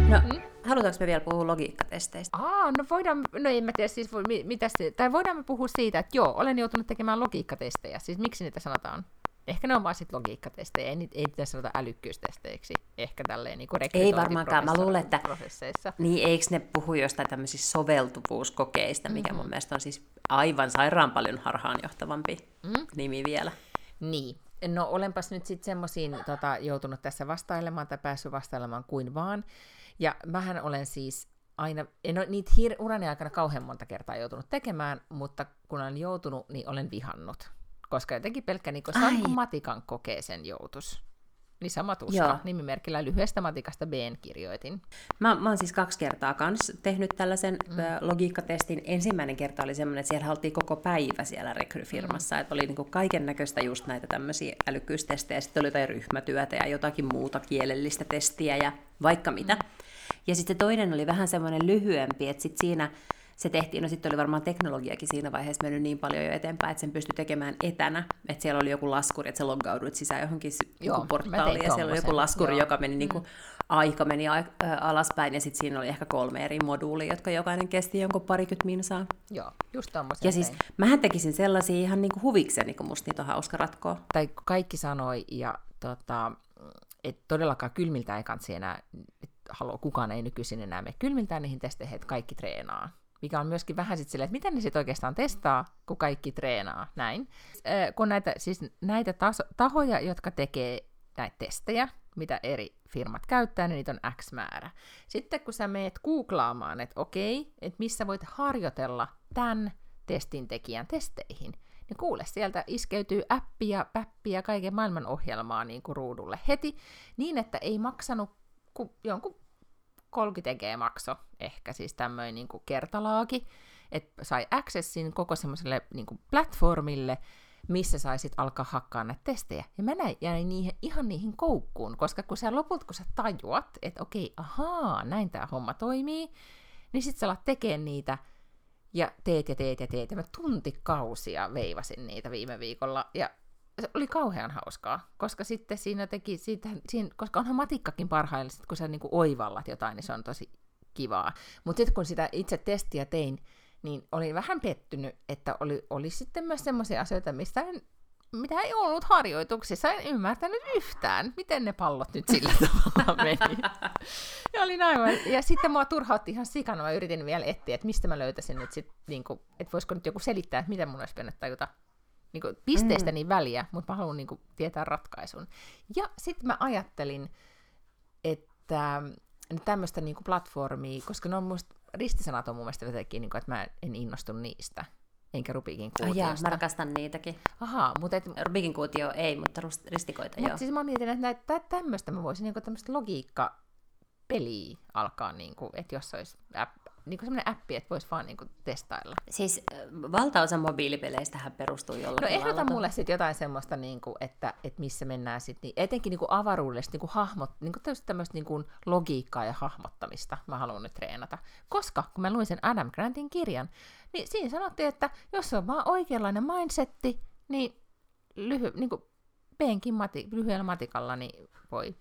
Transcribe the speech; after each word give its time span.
no, 0.09 0.21
mm? 0.33 0.41
halutaanko 0.63 0.97
me 0.99 1.05
vielä 1.05 1.19
puhua 1.19 1.47
logiikkatesteistä? 1.47 2.37
Aa, 2.37 2.71
no 2.77 2.85
voidaan, 2.89 3.21
no 3.31 3.49
en 3.49 3.63
mä 3.63 3.71
tiedä, 3.75 3.87
siis 3.87 4.09
mitä 4.43 4.69
se, 4.77 4.91
tai 4.91 5.11
voidaan 5.11 5.37
me 5.37 5.43
puhua 5.43 5.67
siitä, 5.67 5.99
että 5.99 6.17
joo, 6.17 6.33
olen 6.37 6.59
joutunut 6.59 6.87
tekemään 6.87 7.19
logiikkatestejä, 7.19 7.99
siis 7.99 8.17
miksi 8.17 8.43
niitä 8.43 8.59
sanotaan? 8.59 9.05
Ehkä 9.47 9.67
ne 9.67 9.75
on 9.75 9.83
vaan 9.83 9.95
sitten 9.95 10.17
logiikkatestejä, 10.17 10.89
ei, 10.89 11.09
ei 11.11 11.25
pitäisi 11.27 11.51
sanota 11.51 11.71
älykkyystesteiksi, 11.73 12.73
ehkä 12.97 13.23
tälleen 13.27 13.57
niin 13.57 13.69
Ei 13.93 14.15
varmaankaan, 14.15 14.65
mä 14.65 14.73
luulen, 14.77 15.01
että 15.01 15.19
prosesseissa. 15.23 15.93
niin 15.97 16.27
eikö 16.27 16.45
ne 16.49 16.59
puhu 16.59 16.93
jostain 16.93 17.29
tämmöisistä 17.29 17.67
soveltuvuuskokeista, 17.67 19.09
mikä 19.09 19.29
mm-hmm. 19.29 19.37
mun 19.37 19.49
mielestä 19.49 19.75
on 19.75 19.81
siis 19.81 20.07
aivan 20.29 20.71
sairaan 20.71 21.11
paljon 21.11 21.37
harhaanjohtavampi 21.37 22.37
mm. 22.63 22.87
nimi 22.95 23.23
vielä. 23.23 23.51
Niin, 23.99 24.35
no 24.67 24.85
olenpas 24.85 25.31
nyt 25.31 25.45
sitten 25.45 25.65
semmoisiin 25.65 26.17
tota, 26.25 26.57
joutunut 26.59 27.01
tässä 27.01 27.27
vastailemaan 27.27 27.87
tai 27.87 27.97
päässyt 27.97 28.31
vastailemaan 28.31 28.83
kuin 28.83 29.13
vaan, 29.13 29.43
ja 29.99 30.15
mähän 30.25 30.63
olen 30.63 30.85
siis 30.85 31.27
aina, 31.57 31.85
en 32.03 32.17
ole 32.17 32.25
niitä 32.29 32.51
hir- 32.51 32.75
urani 32.79 33.07
aikana 33.07 33.29
kauhean 33.29 33.63
monta 33.63 33.85
kertaa 33.85 34.15
joutunut 34.15 34.49
tekemään, 34.49 35.01
mutta 35.09 35.45
kun 35.67 35.81
olen 35.81 35.97
joutunut, 35.97 36.49
niin 36.49 36.69
olen 36.69 36.91
vihannut 36.91 37.51
koska 37.93 38.15
jotenkin 38.15 38.43
pelkkä 38.43 38.71
niin 38.71 38.83
kuin 38.83 38.95
matikan 39.35 39.83
kokeeseen 39.85 40.45
joutus. 40.45 41.03
Niin 41.61 41.71
sama 41.71 41.95
tuska, 41.95 42.17
Joo. 42.23 42.37
nimimerkillä 42.43 43.03
lyhyestä 43.03 43.41
matikasta 43.41 43.85
B 43.85 43.93
kirjoitin. 44.21 44.81
Mä, 45.19 45.35
mä 45.35 45.49
oon 45.49 45.57
siis 45.57 45.73
kaksi 45.73 45.99
kertaa 45.99 46.33
kans 46.33 46.71
tehnyt 46.83 47.09
tällaisen 47.17 47.57
mm. 47.67 47.75
logiikkatestin. 48.01 48.81
Ensimmäinen 48.85 49.35
kerta 49.35 49.63
oli 49.63 49.75
semmoinen, 49.75 49.99
että 49.99 50.09
siellä 50.09 50.29
oltiin 50.29 50.53
koko 50.53 50.75
päivä 50.75 51.23
siellä 51.23 51.53
rekryfirmassa, 51.53 52.35
mm. 52.35 52.41
että 52.41 52.55
oli 52.55 52.65
niinku 52.65 52.83
kaiken 52.83 53.25
näköistä 53.25 53.61
just 53.61 53.87
näitä 53.87 54.07
tämmöisiä 54.07 54.55
älykkyystestejä, 54.67 55.41
sitten 55.41 55.61
oli 55.61 55.67
jotain 55.67 55.89
ryhmätyötä 55.89 56.55
ja 56.55 56.67
jotakin 56.67 57.05
muuta 57.13 57.39
kielellistä 57.39 58.05
testiä 58.09 58.57
ja 58.57 58.71
vaikka 59.01 59.31
mitä. 59.31 59.55
Mm. 59.55 59.61
Ja 60.27 60.35
sitten 60.35 60.57
toinen 60.57 60.93
oli 60.93 61.07
vähän 61.07 61.27
semmoinen 61.27 61.67
lyhyempi, 61.67 62.29
että 62.29 62.43
sitten 62.43 62.67
siinä 62.67 62.91
se 63.35 63.49
tehtiin, 63.49 63.81
no 63.83 63.89
sitten 63.89 64.09
oli 64.11 64.17
varmaan 64.17 64.41
teknologiakin 64.41 65.07
siinä 65.11 65.31
vaiheessa 65.31 65.63
mennyt 65.63 65.81
niin 65.81 65.99
paljon 65.99 66.25
jo 66.25 66.31
eteenpäin, 66.31 66.71
että 66.71 66.81
sen 66.81 66.91
pystyi 66.91 67.13
tekemään 67.15 67.55
etänä, 67.63 68.03
että 68.27 68.41
siellä 68.41 68.59
oli 68.61 68.69
joku 68.69 68.91
laskuri, 68.91 69.29
että 69.29 69.37
sä 69.39 69.47
loggauduit 69.47 69.95
sisään 69.95 70.21
johonkin 70.21 70.51
Joo, 70.81 71.05
portaaliin 71.09 71.63
ja 71.63 71.73
siellä 71.73 71.91
oli 71.91 71.99
joku 71.99 72.15
laskuri, 72.15 72.53
Joo. 72.53 72.59
joka 72.59 72.77
meni 72.77 72.95
niin 72.95 73.09
kuin 73.09 73.23
mm. 73.23 73.29
aika 73.69 74.05
meni 74.05 74.27
a- 74.27 74.43
alaspäin, 74.81 75.33
ja 75.33 75.41
sitten 75.41 75.61
siinä 75.61 75.79
oli 75.79 75.87
ehkä 75.87 76.05
kolme 76.05 76.45
eri 76.45 76.57
moduulia, 76.65 77.13
jotka 77.13 77.31
jokainen 77.31 77.67
kesti 77.67 77.99
jonkun 77.99 78.21
parikymmentä 78.21 78.65
minsaa. 78.65 79.05
Joo, 79.31 79.51
just 79.73 79.89
tommosen 79.93 80.27
Ja 80.27 80.31
siis 80.31 80.47
tein. 80.47 80.59
mähän 80.77 80.99
tekisin 80.99 81.33
sellaisia 81.33 81.75
ihan 81.75 82.01
niinku 82.01 82.19
huvikseni, 82.21 82.73
kun 82.73 82.87
musta 82.87 83.11
niitä 83.11 83.21
on 83.21 83.27
hauska 83.27 83.57
ratkoa. 83.57 84.01
tai 84.13 84.29
kaikki 84.45 84.77
sanoi, 84.77 85.25
ja 85.31 85.55
tota, 85.79 86.31
että 87.03 87.23
todellakaan 87.27 87.71
kylmiltä 87.71 88.17
ei 88.17 88.23
kansi 88.23 88.53
enää, 88.53 88.79
haloo, 89.49 89.77
kukaan 89.77 90.11
ei 90.11 90.21
nykyisin 90.21 90.61
enää 90.61 90.81
mene 90.81 90.95
kylmiltään 90.99 91.41
niihin 91.41 91.59
testeihin, 91.59 91.95
että 91.95 92.07
kaikki 92.07 92.35
treenaa. 92.35 92.89
Mikä 93.23 93.39
on 93.39 93.47
myöskin 93.47 93.75
vähän 93.75 93.97
sitten 93.97 94.11
silleen, 94.11 94.25
että 94.25 94.31
miten 94.31 94.55
ne 94.55 94.61
sitten 94.61 94.79
oikeastaan 94.79 95.15
testaa, 95.15 95.65
kun 95.85 95.97
kaikki 95.97 96.31
treenaa, 96.31 96.87
näin. 96.95 97.29
Kun 97.95 98.09
näitä, 98.09 98.33
siis 98.37 98.61
näitä 98.81 99.13
taso, 99.13 99.43
tahoja, 99.57 99.99
jotka 99.99 100.31
tekee 100.31 100.79
näitä 101.17 101.35
testejä, 101.39 101.87
mitä 102.15 102.39
eri 102.43 102.75
firmat 102.89 103.25
käyttää, 103.25 103.67
niin 103.67 103.75
niitä 103.75 103.91
on 103.91 104.11
X 104.21 104.31
määrä. 104.31 104.71
Sitten 105.07 105.39
kun 105.39 105.53
sä 105.53 105.67
meet 105.67 105.99
googlaamaan, 106.03 106.81
että 106.81 107.01
okei, 107.01 107.53
että 107.61 107.75
missä 107.79 108.07
voit 108.07 108.21
harjoitella 108.23 109.07
tämän 109.33 109.71
testin 110.05 110.47
tekijän 110.47 110.87
testeihin, 110.87 111.51
niin 111.89 111.97
kuule, 111.97 112.23
sieltä 112.25 112.63
iskeytyy 112.67 113.23
appia, 113.29 113.85
päppiä, 113.93 114.41
kaiken 114.41 114.75
maailman 114.75 115.07
ohjelmaa 115.07 115.65
niin 115.65 115.81
kuin 115.81 115.95
ruudulle 115.95 116.39
heti, 116.47 116.77
niin 117.17 117.37
että 117.37 117.57
ei 117.57 117.79
maksanut 117.79 118.29
ku, 118.73 118.95
jonkun 119.03 119.42
30 120.13 120.55
G 120.55 120.77
makso, 120.77 121.15
ehkä 121.39 121.73
siis 121.73 121.93
tämmöinen 121.93 122.35
niin 122.35 122.47
kertalaaki, 122.65 123.47
että 123.91 124.23
sai 124.23 124.47
accessin 124.51 125.13
koko 125.13 125.35
semmoiselle 125.35 125.81
niin 125.93 126.05
platformille, 126.31 127.17
missä 127.67 127.99
saisit 127.99 128.33
alkaa 128.37 128.65
hakkaa 128.69 129.03
näitä 129.03 129.21
testejä. 129.23 129.65
Ja 129.77 129.83
mä 129.83 129.95
näin, 129.95 130.17
jäin 130.21 130.49
niihin, 130.49 130.71
ihan 130.81 131.07
niihin 131.07 131.37
koukkuun, 131.37 131.97
koska 131.97 132.23
kun 132.23 132.37
sä 132.37 132.55
lopulta, 132.55 132.85
kun 132.85 132.93
sä 132.93 133.05
tajuat, 133.15 133.77
että 133.81 134.03
okei, 134.03 134.33
ahaa, 134.37 135.03
näin 135.03 135.29
tämä 135.29 135.47
homma 135.51 135.73
toimii, 135.73 136.29
niin 136.93 137.03
sit 137.03 137.17
sä 137.17 137.25
alat 137.25 137.45
tekemään 137.45 137.85
niitä, 137.85 138.17
ja 138.93 139.11
teet 139.23 139.49
ja 139.49 139.55
teet 139.55 139.79
ja 139.79 139.87
teet, 139.87 140.11
ja 140.11 140.17
mä 140.17 140.23
tuntikausia 140.41 141.53
veivasin 141.53 142.07
niitä 142.07 142.31
viime 142.31 142.59
viikolla, 142.59 143.09
ja 143.13 143.29
se 143.81 143.89
oli 143.93 144.07
kauhean 144.07 144.51
hauskaa, 144.51 145.11
koska 145.17 145.43
sitten 145.43 145.77
siinä 145.77 146.07
teki, 146.07 146.37
siitä, 146.37 146.69
siinä, 146.89 147.09
koska 147.15 147.39
onhan 147.39 147.55
matikkakin 147.55 148.09
parhailla, 148.09 148.51
kun 148.67 148.77
sä 148.77 148.87
niinku 148.87 149.09
oivallat 149.11 149.67
jotain, 149.67 149.95
niin 149.95 150.03
se 150.03 150.13
on 150.13 150.23
tosi 150.23 150.51
kivaa. 150.93 151.33
Mutta 151.63 151.77
sitten 151.77 151.93
kun 151.93 152.05
sitä 152.05 152.29
itse 152.31 152.57
testiä 152.57 153.05
tein, 153.05 153.43
niin 153.81 154.07
olin 154.11 154.35
vähän 154.35 154.61
pettynyt, 154.61 155.15
että 155.29 155.57
oli, 155.59 155.85
oli 155.89 156.09
sitten 156.09 156.43
myös 156.43 156.63
semmoisia 156.63 157.01
asioita, 157.01 157.31
mistä 157.31 157.61
en, 157.61 157.81
mitä 158.31 158.61
ei 158.61 158.73
ollut 158.73 159.03
harjoituksissa, 159.03 159.91
en 159.91 160.07
ymmärtänyt 160.07 160.61
yhtään, 160.75 161.33
miten 161.37 161.65
ne 161.65 161.73
pallot 161.73 162.13
nyt 162.13 162.27
sillä 162.27 162.53
tavalla 163.05 163.23
meni. 163.23 163.57
Ja, 164.53 164.61
olin 164.61 164.81
aivan, 164.81 165.13
ja 165.25 165.41
sitten 165.41 165.71
mua 165.71 165.85
turhautti 165.85 166.31
ihan 166.31 166.45
sikana, 166.45 166.83
mä 166.83 166.91
yritin 166.91 167.25
vielä 167.25 167.45
etsiä, 167.45 167.75
että 167.75 167.87
mistä 167.87 168.07
mä 168.07 168.19
löytäisin 168.19 168.57
nyt 168.57 168.71
sit, 168.71 168.91
niin 169.07 169.23
että 169.59 169.73
voisiko 169.73 169.95
nyt 169.95 170.05
joku 170.05 170.19
selittää, 170.19 170.59
että 170.59 170.69
miten 170.69 170.89
mun 170.89 170.99
olisi 170.99 171.13
pitänyt 171.13 171.39
tajuta 171.39 171.67
niin 172.33 172.41
kuin, 172.41 172.55
pisteistä 172.65 173.11
mm. 173.11 173.15
niin 173.15 173.29
väliä, 173.29 173.65
mutta 173.71 173.93
mä 173.93 173.97
haluan 173.97 174.17
niin 174.17 174.27
kuin, 174.27 174.41
tietää 174.55 174.83
ratkaisun. 174.83 175.47
Ja 175.95 176.09
sitten 176.17 176.47
mä 176.47 176.57
ajattelin, 176.59 177.29
että 178.23 179.01
tämmöistä 179.65 180.01
niin 180.01 180.15
kuin 180.15 180.23
platformia, 180.23 181.01
koska 181.07 181.29
ne 181.29 181.35
on 181.35 181.43
musta, 181.43 181.75
ristisanat 181.93 182.47
on 182.47 182.55
mun 182.55 182.65
mielestä 182.65 182.85
jotenkin, 182.85 183.21
niin 183.21 183.29
kuin, 183.29 183.39
että 183.39 183.51
mä 183.51 183.67
en 183.81 183.95
innostu 183.95 184.33
niistä, 184.33 184.85
enkä 185.33 185.53
Rubikin 185.53 185.91
Oh, 186.01 186.07
jaa, 186.07 186.13
kuutiosta. 186.13 186.45
mä 186.45 186.49
rakastan 186.49 186.93
niitäkin. 186.93 187.39
Ahaa, 187.59 187.93
mutta 187.99 188.17
et, 188.17 188.23
Rubikin 188.41 188.73
kuutio 188.73 189.11
ei, 189.11 189.35
mutta 189.35 189.61
ristikoita 189.87 190.39
joo. 190.39 190.43
Mutta 190.43 190.57
siis 190.57 190.71
mä 190.71 190.83
mietin, 190.83 191.09
että 191.09 191.21
näitä, 191.21 191.59
tämmöistä 191.59 192.11
mä 192.11 192.23
voisin 192.23 192.43
niinku 192.43 192.61
tämmöistä 192.61 192.93
logiikka 192.93 193.55
peliä 194.27 194.77
alkaa, 194.93 195.33
niinku, 195.33 195.69
että 195.73 195.95
jos 195.95 196.13
olisi 196.13 196.37
app, 196.53 196.77
niinku 197.05 197.25
semmoinen 197.25 197.47
appi, 197.47 197.75
että 197.75 197.89
voisi 197.89 198.07
vaan 198.11 198.25
niinku 198.25 198.45
testailla. 198.63 199.15
Siis 199.29 199.61
äh, 199.73 199.79
valtaosa 199.91 200.57
mobiilipeleistähän 200.57 201.51
perustuu 201.51 201.95
No 201.95 202.01
jollakin 202.01 202.27
ehdota 202.27 202.63
mulle 202.63 202.91
sitten 202.91 203.13
jotain 203.13 203.35
semmoista, 203.35 203.77
niinku, 203.77 204.15
että, 204.21 204.53
että 204.63 204.79
missä 204.79 205.05
mennään 205.05 205.41
sitten, 205.41 205.67
niin 205.67 205.73
etenkin 205.75 206.09
niinku 206.09 206.27
avaruudelle 206.29 206.81
niinku 206.91 207.09
hahmot, 207.11 207.51
niinku 207.59 207.79
tämmöistä 208.05 208.33
niinku 208.33 208.63
logiikkaa 208.85 209.45
ja 209.45 209.53
hahmottamista 209.57 210.37
mä 210.47 210.57
haluan 210.57 210.83
nyt 210.83 210.93
treenata. 210.93 211.37
Koska 211.69 212.03
kun 212.13 212.21
mä 212.21 212.33
luin 212.33 212.45
sen 212.45 212.59
Adam 212.61 212.91
Grantin 212.91 213.29
kirjan, 213.29 213.69
niin 214.13 214.27
siinä 214.27 214.49
sanottiin, 214.49 214.89
että 214.89 215.09
jos 215.31 215.53
on 215.53 215.67
vaan 215.67 215.87
oikeanlainen 215.87 216.43
mindsetti, 216.43 217.21
niin 217.47 217.83
lyhy, 218.35 218.71
niinku 218.75 219.09
penkin 219.57 219.93
mati, 219.93 220.27
lyhyellä 220.31 220.63
matikalla 220.63 221.15
niin 221.15 221.49
voi 221.71 221.95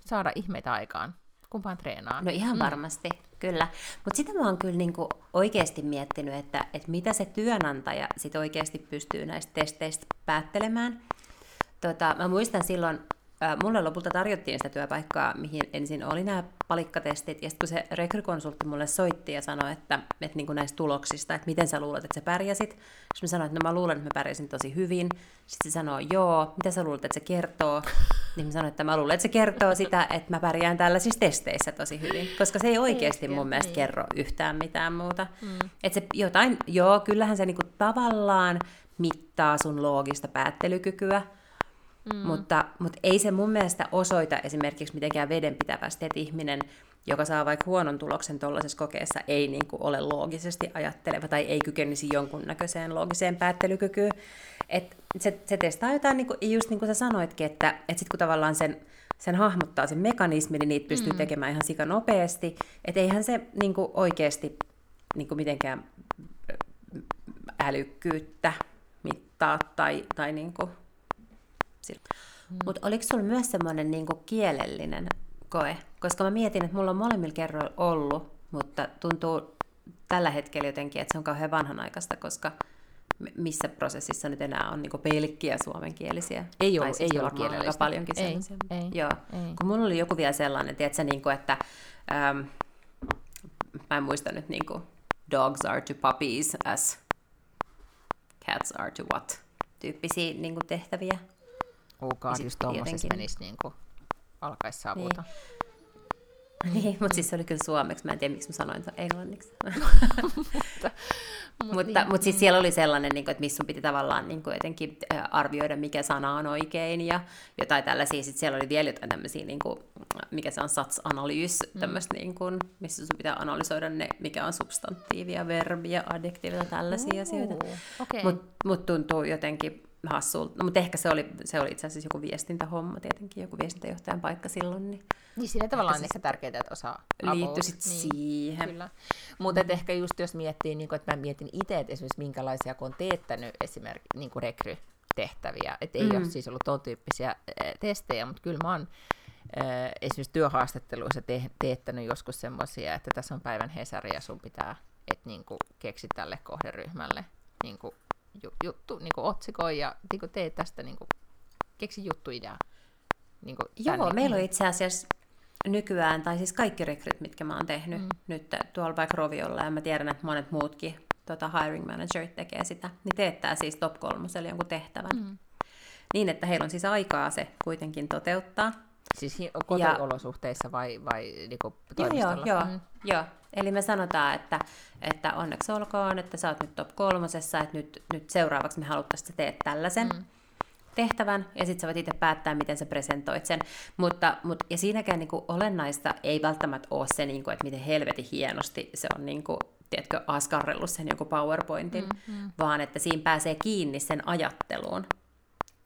saada 0.00 0.32
ihmeitä 0.34 0.72
aikaan, 0.72 1.14
kun 1.50 1.64
vaan 1.64 1.76
treenaa. 1.76 2.22
No 2.22 2.30
ihan 2.30 2.58
varmasti, 2.58 3.08
kyllä. 3.38 3.68
Mutta 4.04 4.16
sitä 4.16 4.32
mä 4.32 4.46
oon 4.46 4.58
kyllä 4.58 4.76
niinku 4.76 5.08
oikeasti 5.32 5.82
miettinyt, 5.82 6.34
että, 6.34 6.64
että 6.74 6.90
mitä 6.90 7.12
se 7.12 7.24
työnantaja 7.24 8.08
sit 8.16 8.36
oikeasti 8.36 8.78
pystyy 8.78 9.26
näistä 9.26 9.52
testeistä 9.54 10.06
päättelemään. 10.26 11.00
Tota, 11.80 12.14
mä 12.18 12.28
muistan 12.28 12.64
silloin, 12.64 12.98
mulle 13.62 13.82
lopulta 13.82 14.10
tarjottiin 14.10 14.58
sitä 14.58 14.68
työpaikkaa, 14.68 15.34
mihin 15.36 15.62
ensin 15.72 16.04
oli 16.04 16.24
nämä 16.24 16.44
palikkatestit, 16.68 17.42
ja 17.42 17.50
sitten 17.50 17.68
kun 17.68 17.78
se 17.78 17.86
rekrykonsultti 17.96 18.66
mulle 18.66 18.86
soitti 18.86 19.32
ja 19.32 19.42
sanoi, 19.42 19.72
että, 19.72 19.98
että 20.20 20.36
niinku 20.36 20.52
näistä 20.52 20.76
tuloksista, 20.76 21.34
että 21.34 21.46
miten 21.46 21.68
sä 21.68 21.80
luulet, 21.80 22.04
että 22.04 22.20
sä 22.20 22.24
pärjäsit, 22.24 22.70
sitten 22.70 22.80
mä 23.22 23.28
sanoin, 23.28 23.46
että 23.46 23.58
no 23.62 23.70
mä 23.70 23.74
luulen, 23.74 23.96
että 23.96 24.08
mä 24.08 24.20
pärjäsin 24.20 24.48
tosi 24.48 24.74
hyvin. 24.74 25.08
Sitten 25.46 25.72
se 25.72 25.74
sanoi, 25.74 26.06
joo, 26.12 26.54
mitä 26.56 26.70
sä 26.70 26.84
luulet, 26.84 27.04
että 27.04 27.14
se 27.14 27.20
kertoo? 27.20 27.82
Niin 28.36 28.46
mä 28.46 28.52
sanoin, 28.52 28.68
että 28.68 28.84
mä 28.84 28.96
luulen, 28.96 29.14
että 29.14 29.22
se 29.22 29.28
kertoo 29.28 29.74
sitä, 29.74 30.06
että 30.10 30.30
mä 30.30 30.40
pärjään 30.40 30.76
tällaisissa 30.76 31.20
testeissä 31.20 31.72
tosi 31.72 32.00
hyvin, 32.00 32.28
koska 32.38 32.58
se 32.58 32.68
ei 32.68 32.78
oikeasti 32.78 33.28
mun 33.28 33.48
mielestä 33.48 33.72
kerro 33.72 34.04
yhtään 34.16 34.56
mitään 34.56 34.92
muuta. 34.92 35.26
Mm. 35.42 35.58
Että 35.82 36.00
se 36.00 36.06
jotain, 36.14 36.56
joo, 36.66 37.00
kyllähän 37.00 37.36
se 37.36 37.46
niinku 37.46 37.62
tavallaan 37.78 38.58
mittaa 38.98 39.58
sun 39.58 39.82
loogista 39.82 40.28
päättelykykyä, 40.28 41.22
mm. 42.12 42.18
mutta, 42.18 42.64
mutta 42.78 42.98
ei 43.02 43.18
se 43.18 43.30
mun 43.30 43.50
mielestä 43.50 43.88
osoita 43.92 44.38
esimerkiksi 44.38 44.94
mitenkään 44.94 45.28
vedenpitävästi, 45.28 46.04
että 46.04 46.20
ihminen, 46.20 46.60
joka 47.06 47.24
saa 47.24 47.44
vaikka 47.44 47.66
huonon 47.66 47.98
tuloksen 47.98 48.38
tuollaisessa 48.38 48.78
kokeessa, 48.78 49.20
ei 49.28 49.48
niin 49.48 49.66
kuin 49.66 49.82
ole 49.82 50.00
loogisesti 50.00 50.70
ajatteleva 50.74 51.28
tai 51.28 51.42
ei 51.42 51.58
kykenisi 51.64 52.08
jonkunnäköiseen 52.12 52.94
loogiseen 52.94 53.36
päättelykykyyn. 53.36 54.12
Et 54.68 54.96
se, 55.18 55.40
se 55.46 55.56
testaa 55.56 55.92
jotain, 55.92 56.16
niin 56.16 56.26
kuin, 56.26 56.38
just 56.40 56.70
niin 56.70 56.78
kuin 56.78 56.86
sä 56.86 56.94
sanoitkin, 56.94 57.46
että, 57.46 57.68
että 57.68 57.92
sitten 57.92 58.10
kun 58.10 58.18
tavallaan 58.18 58.54
sen, 58.54 58.80
sen 59.18 59.34
hahmottaa 59.34 59.86
sen 59.86 59.98
mekanismin, 59.98 60.58
niin 60.58 60.68
niitä 60.68 60.88
pystyy 60.88 61.12
mm. 61.12 61.16
tekemään 61.16 61.50
ihan 61.50 61.64
sika 61.64 61.84
nopeasti. 61.84 62.56
Että 62.84 63.00
eihän 63.00 63.24
se 63.24 63.40
niin 63.60 63.74
kuin 63.74 63.88
oikeasti 63.94 64.56
niin 65.16 65.28
kuin 65.28 65.36
mitenkään 65.36 65.84
älykkyyttä 67.60 68.52
mittaa 69.02 69.58
tai, 69.76 70.04
tai 70.14 70.32
niin 70.32 70.52
kuin. 70.52 70.70
Mm. 71.94 72.56
Mutta 72.64 72.86
oliko 72.86 73.02
sulla 73.02 73.22
myös 73.22 73.50
semmoinen 73.50 73.90
niinku 73.90 74.14
kielellinen 74.26 75.06
koe? 75.48 75.76
Koska 76.00 76.24
mä 76.24 76.30
mietin, 76.30 76.64
että 76.64 76.76
mulla 76.76 76.90
on 76.90 76.96
molemmilla 76.96 77.34
kerroilla 77.34 77.72
ollut, 77.76 78.32
mutta 78.50 78.88
tuntuu 79.00 79.56
tällä 80.08 80.30
hetkellä 80.30 80.68
jotenkin, 80.68 81.02
että 81.02 81.12
se 81.12 81.18
on 81.18 81.24
kauhean 81.24 81.50
vanhanaikaista, 81.50 82.16
koska 82.16 82.52
missä 83.36 83.68
prosessissa 83.68 84.28
nyt 84.28 84.40
enää 84.40 84.70
on 84.70 84.82
niinku 84.82 84.98
pelkkiä 84.98 85.56
suomenkielisiä. 85.64 86.44
Ei 86.60 86.78
ole, 86.78 86.92
siis 86.92 87.12
ei 87.12 87.18
ole 87.18 87.22
varmaan 87.22 87.42
aika 87.42 87.50
kielellistä. 87.50 87.78
paljonkin 87.78 88.18
Ei, 88.18 88.26
sellaisia. 88.26 88.56
ei, 88.70 88.90
Joo. 88.94 89.10
ei. 89.32 89.54
Kun 89.58 89.66
mulla 89.66 89.86
oli 89.86 89.98
joku 89.98 90.16
vielä 90.16 90.32
sellainen, 90.32 90.76
tiedätkö, 90.76 91.04
niinku, 91.04 91.28
että 91.28 91.58
ähm, 92.12 92.38
mä 93.90 93.96
en 93.96 94.02
muista 94.02 94.32
nyt 94.32 94.48
niinku, 94.48 94.82
dogs 95.30 95.64
are 95.64 95.80
to 95.80 95.94
puppies 95.94 96.56
as 96.64 96.98
cats 98.46 98.72
are 98.78 98.90
to 98.90 99.04
what 99.12 99.42
tyyppisiä 99.78 100.34
niinku, 100.34 100.60
tehtäviä. 100.66 101.18
Just 102.44 102.58
tommosessa 102.58 102.90
jotenkin- 102.90 103.08
menisi 103.18 103.36
niin 103.40 103.54
kuin 103.62 103.74
alkaisi 104.40 104.80
saavuta. 104.80 105.24
Niin, 106.72 106.96
mutta 107.00 107.14
siis 107.14 107.28
se 107.28 107.36
oli 107.36 107.44
kyllä 107.44 107.60
suomeksi. 107.64 108.04
Mä 108.04 108.12
en 108.12 108.18
tiedä, 108.18 108.34
miksi 108.34 108.48
mä 108.48 108.52
sanoin 108.52 108.84
sen 108.84 108.94
englanniksi. 108.96 109.52
mutta 110.36 110.90
mutta, 111.64 112.00
niin. 112.00 112.08
mutta 112.08 112.24
siis 112.24 112.38
siellä 112.38 112.58
oli 112.58 112.70
sellainen, 112.70 113.10
niin 113.14 113.24
kuin, 113.24 113.32
että 113.32 113.40
missä 113.40 113.56
sun 113.56 113.66
piti 113.66 113.80
tavallaan 113.80 114.28
niin 114.28 114.42
kuin 114.42 114.54
jotenkin 114.54 114.98
arvioida, 115.30 115.76
mikä 115.76 116.02
sana 116.02 116.34
on 116.34 116.46
oikein 116.46 117.00
ja 117.00 117.20
jotain 117.58 117.84
tällaisia. 117.84 118.22
Sitten 118.22 118.40
siellä 118.40 118.56
oli 118.56 118.68
vielä 118.68 118.88
jotain 118.88 119.08
tämmöisiä, 119.08 119.44
niin 119.44 119.58
kuin, 119.58 119.78
mikä 120.30 120.50
se 120.50 120.60
on 120.60 120.68
satsanalyys, 120.68 121.58
mm. 121.74 121.80
tämmöistä, 121.80 122.14
niin 122.14 122.34
kuin, 122.34 122.56
missä 122.80 123.06
sun 123.06 123.16
pitää 123.16 123.36
analysoida 123.38 123.90
ne, 123.90 124.08
mikä 124.18 124.46
on 124.46 124.52
substantiivia, 124.52 125.46
verbiä, 125.46 126.04
adjektiivia, 126.12 126.64
tällaisia 126.64 127.14
Ooh, 127.14 127.22
asioita. 127.22 127.54
okei. 128.00 128.24
Mutta 128.24 128.46
mut 128.64 128.86
tuntuu 128.86 129.22
jotenkin 129.22 129.85
hassulta. 130.08 130.54
No, 130.58 130.64
mutta 130.64 130.80
ehkä 130.80 130.98
se 130.98 131.10
oli, 131.10 131.26
se 131.44 131.60
oli 131.60 131.70
itse 131.70 131.86
asiassa 131.86 132.08
joku 132.12 132.20
viestintähomma 132.20 133.00
tietenkin, 133.00 133.42
joku 133.42 133.58
viestintäjohtajan 133.58 134.20
paikka 134.20 134.48
silloin. 134.48 134.90
Niin 134.90 135.04
Niin 135.36 135.48
sillä 135.48 135.68
tavalla 135.68 135.90
on 135.90 136.04
Ehkä 136.04 136.18
tärkeää, 136.18 136.48
että 136.48 136.72
osaa 136.72 137.02
liittyi 137.22 137.42
about. 137.42 137.64
sitten 137.64 137.92
niin. 137.92 138.00
siihen. 138.00 138.68
Kyllä. 138.68 138.88
Mutta 139.38 139.62
mm. 139.62 139.70
ehkä 139.70 139.92
just 139.92 140.18
jos 140.18 140.34
miettii, 140.34 140.74
niin 140.74 140.88
kun, 140.88 140.96
että 140.96 141.16
mä 141.16 141.20
mietin 141.22 141.48
itse, 141.52 141.78
että 141.78 141.92
esimerkiksi 141.92 142.18
minkälaisia, 142.20 142.74
kun 142.74 142.86
on 142.86 142.94
teettänyt 142.98 143.54
esimerkiksi 143.64 144.18
niin 144.18 144.30
rekrytehtäviä, 144.36 145.78
että 145.80 145.98
ei 145.98 146.08
mm. 146.08 146.16
ole 146.16 146.24
siis 146.24 146.48
ollut 146.48 146.62
tuon 146.64 146.80
tyyppisiä 146.80 147.36
testejä, 147.80 148.26
mutta 148.26 148.42
kyllä 148.42 148.58
mä 148.62 148.72
oon 148.72 148.88
esimerkiksi 150.00 150.32
työhaastatteluissa 150.32 151.22
te- 151.22 151.50
teettänyt 151.58 152.04
joskus 152.06 152.40
semmoisia, 152.40 152.94
että 152.94 153.10
tässä 153.14 153.34
on 153.34 153.40
päivän 153.40 153.70
Hesari 153.70 154.10
ja 154.14 154.20
sun 154.20 154.38
pitää 154.40 154.76
et 155.12 155.18
niinku 155.24 155.56
keksi 155.78 156.06
tälle 156.14 156.38
kohderyhmälle 156.42 157.24
niinku 157.64 157.94
juttu, 158.64 158.98
niinku 158.98 159.26
otsikoi 159.26 159.78
ja 159.78 159.96
niinku 160.12 160.28
teet 160.28 160.54
tästä 160.54 160.82
niinku, 160.82 161.06
keksi 161.78 162.04
juttuidea. 162.04 162.56
Niinku, 163.42 163.62
Joo, 163.76 163.96
tänne. 163.96 164.12
meillä 164.12 164.36
on 164.36 164.42
itse 164.42 164.66
asiassa 164.66 165.06
nykyään, 165.66 166.22
tai 166.22 166.36
siis 166.36 166.52
kaikki 166.52 166.84
rekryt, 166.84 167.20
mitkä 167.20 167.44
mä 167.44 167.56
oon 167.56 167.66
tehnyt 167.66 168.00
mm. 168.00 168.08
nyt 168.26 168.54
tuolla 168.72 168.96
vaikka 168.96 169.16
Roviolla, 169.16 169.62
ja 169.62 169.70
mä 169.70 169.80
tiedän, 169.80 170.08
että 170.08 170.26
monet 170.26 170.50
muutkin 170.50 171.06
tota, 171.26 171.48
hiring 171.48 171.86
managerit 171.86 172.34
tekee 172.34 172.64
sitä, 172.64 172.90
niin 173.04 173.16
teettää 173.16 173.54
siis 173.54 173.76
top 173.76 174.00
kolmoselle 174.00 174.48
jonkun 174.48 174.68
tehtävän. 174.68 175.16
Mm. 175.16 175.38
Niin, 176.14 176.28
että 176.28 176.46
heillä 176.46 176.64
on 176.64 176.70
siis 176.70 176.84
aikaa 176.84 177.30
se 177.30 177.48
kuitenkin 177.64 178.08
toteuttaa. 178.08 178.72
Siis 179.18 179.38
kotiolosuhteissa 179.66 180.72
vai, 180.72 181.00
vai 181.12 181.34
niinku 181.48 181.76
Joo, 181.98 182.08
toimistolla? 182.08 182.46
joo, 182.46 182.64
Mm. 182.64 182.80
joo. 183.04 183.24
Eli 183.52 183.70
me 183.70 183.82
sanotaan, 183.82 184.34
että, 184.34 184.58
että 185.02 185.32
onneksi 185.32 185.72
olkoon, 185.72 186.18
että 186.18 186.36
sä 186.36 186.48
oot 186.48 186.60
nyt 186.60 186.74
top 186.74 186.88
kolmosessa, 186.94 187.58
että 187.58 187.76
nyt, 187.76 188.02
nyt 188.12 188.30
seuraavaksi 188.30 188.78
me 188.80 188.86
haluttaisiin, 188.86 189.30
että 189.30 189.36
teet 189.42 189.56
tällaisen 189.64 190.08
mm. 190.08 190.24
tehtävän, 190.94 191.46
ja 191.54 191.66
sitten 191.66 191.80
sä 191.80 191.86
voit 191.86 191.96
itse 191.96 192.12
päättää, 192.20 192.54
miten 192.54 192.76
sä 192.76 192.86
presentoit 192.86 193.46
sen. 193.46 193.60
Mutta, 193.96 194.36
mutta, 194.42 194.66
ja 194.70 194.78
siinäkään 194.78 195.18
niin 195.18 195.28
kuin 195.28 195.44
olennaista 195.48 196.14
ei 196.22 196.42
välttämättä 196.42 196.88
ole 196.90 197.06
se, 197.14 197.26
niin 197.26 197.42
kuin, 197.44 197.52
että 197.52 197.64
miten 197.64 197.80
helvetin 197.80 198.28
hienosti 198.32 198.90
se 198.94 199.08
on 199.18 199.26
niin 199.26 199.42
kuin, 199.42 199.58
tiedätkö, 199.90 200.20
askarrellut 200.26 200.90
sen 200.90 201.06
joku 201.10 201.24
PowerPointin, 201.24 202.04
mm, 202.04 202.34
mm. 202.34 202.50
vaan 202.58 202.80
että 202.80 202.98
siinä 202.98 203.22
pääsee 203.22 203.56
kiinni 203.62 204.00
sen 204.00 204.28
ajatteluun 204.28 205.06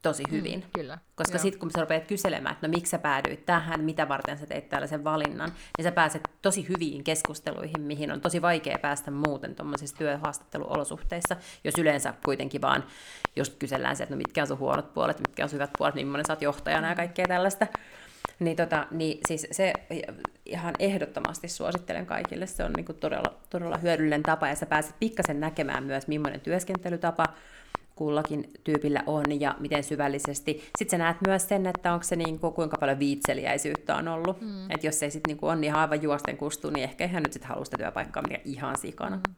tosi 0.02 0.22
hyvin. 0.30 0.60
Mm, 0.60 0.66
kyllä. 0.72 0.98
Koska 1.14 1.38
sitten 1.38 1.60
kun 1.60 1.70
sä 1.70 1.80
rupeat 1.80 2.06
kyselemään, 2.06 2.52
että 2.52 2.66
no 2.66 2.70
miksi 2.70 2.90
sä 2.90 2.98
päädyit 2.98 3.46
tähän, 3.46 3.84
mitä 3.84 4.08
varten 4.08 4.38
sä 4.38 4.46
teit 4.46 4.68
tällaisen 4.68 5.04
valinnan, 5.04 5.52
niin 5.78 5.84
sä 5.84 5.92
pääset 5.92 6.28
tosi 6.42 6.68
hyviin 6.68 7.04
keskusteluihin, 7.04 7.80
mihin 7.80 8.12
on 8.12 8.20
tosi 8.20 8.42
vaikea 8.42 8.78
päästä 8.78 9.10
muuten 9.10 9.54
tuommoisissa 9.54 9.96
työhaastatteluolosuhteissa, 9.96 11.36
jos 11.64 11.74
yleensä 11.78 12.14
kuitenkin 12.24 12.60
vaan 12.60 12.84
just 13.36 13.54
kysellään 13.58 13.96
se, 13.96 14.02
että 14.02 14.14
no 14.14 14.18
mitkä 14.18 14.42
on 14.42 14.46
sun 14.46 14.58
huonot 14.58 14.94
puolet, 14.94 15.20
mitkä 15.20 15.42
on 15.42 15.48
sun 15.48 15.56
hyvät 15.56 15.70
puolet, 15.78 15.94
millainen 15.94 16.24
sä 16.26 16.32
oot 16.32 16.42
johtajana 16.42 16.88
ja 16.88 16.94
kaikkea 16.94 17.26
tällaista. 17.28 17.66
Niin, 18.38 18.56
tota, 18.56 18.86
niin 18.90 19.18
siis 19.28 19.46
se 19.50 19.72
ihan 20.46 20.74
ehdottomasti 20.78 21.48
suosittelen 21.48 22.06
kaikille. 22.06 22.46
Se 22.46 22.64
on 22.64 22.72
niinku 22.72 22.92
todella, 22.92 23.34
todella 23.50 23.76
hyödyllinen 23.76 24.22
tapa 24.22 24.48
ja 24.48 24.54
sä 24.54 24.66
pääset 24.66 24.94
pikkasen 25.00 25.40
näkemään 25.40 25.84
myös, 25.84 26.06
millainen 26.06 26.40
työskentelytapa 26.40 27.24
kullakin 28.00 28.50
tyypillä 28.64 29.02
on 29.06 29.40
ja 29.40 29.56
miten 29.58 29.84
syvällisesti. 29.84 30.52
Sitten 30.78 30.90
sä 30.90 30.98
näet 30.98 31.16
myös 31.26 31.48
sen, 31.48 31.66
että 31.66 31.92
onko 31.92 32.02
se 32.02 32.16
niinku, 32.16 32.50
kuinka 32.50 32.76
paljon 32.76 32.98
viitseliäisyyttä 32.98 33.96
on 33.96 34.08
ollut. 34.08 34.40
Mm. 34.40 34.70
Että 34.70 34.86
jos 34.86 34.98
se 34.98 35.10
sitten 35.10 35.30
niinku 35.30 35.46
on 35.46 35.64
ihan 35.64 35.80
aivan 35.80 36.02
juosten 36.02 36.36
kustu, 36.36 36.70
niin 36.70 36.84
ehkä 36.84 37.04
ihan 37.04 37.22
nyt 37.22 37.32
sitten 37.32 37.48
halua 37.48 37.64
sitä 37.64 37.76
työpaikkaa 37.76 38.22
mikä 38.22 38.40
ihan 38.44 38.78
sikana. 38.78 39.16
Mm. 39.16 39.34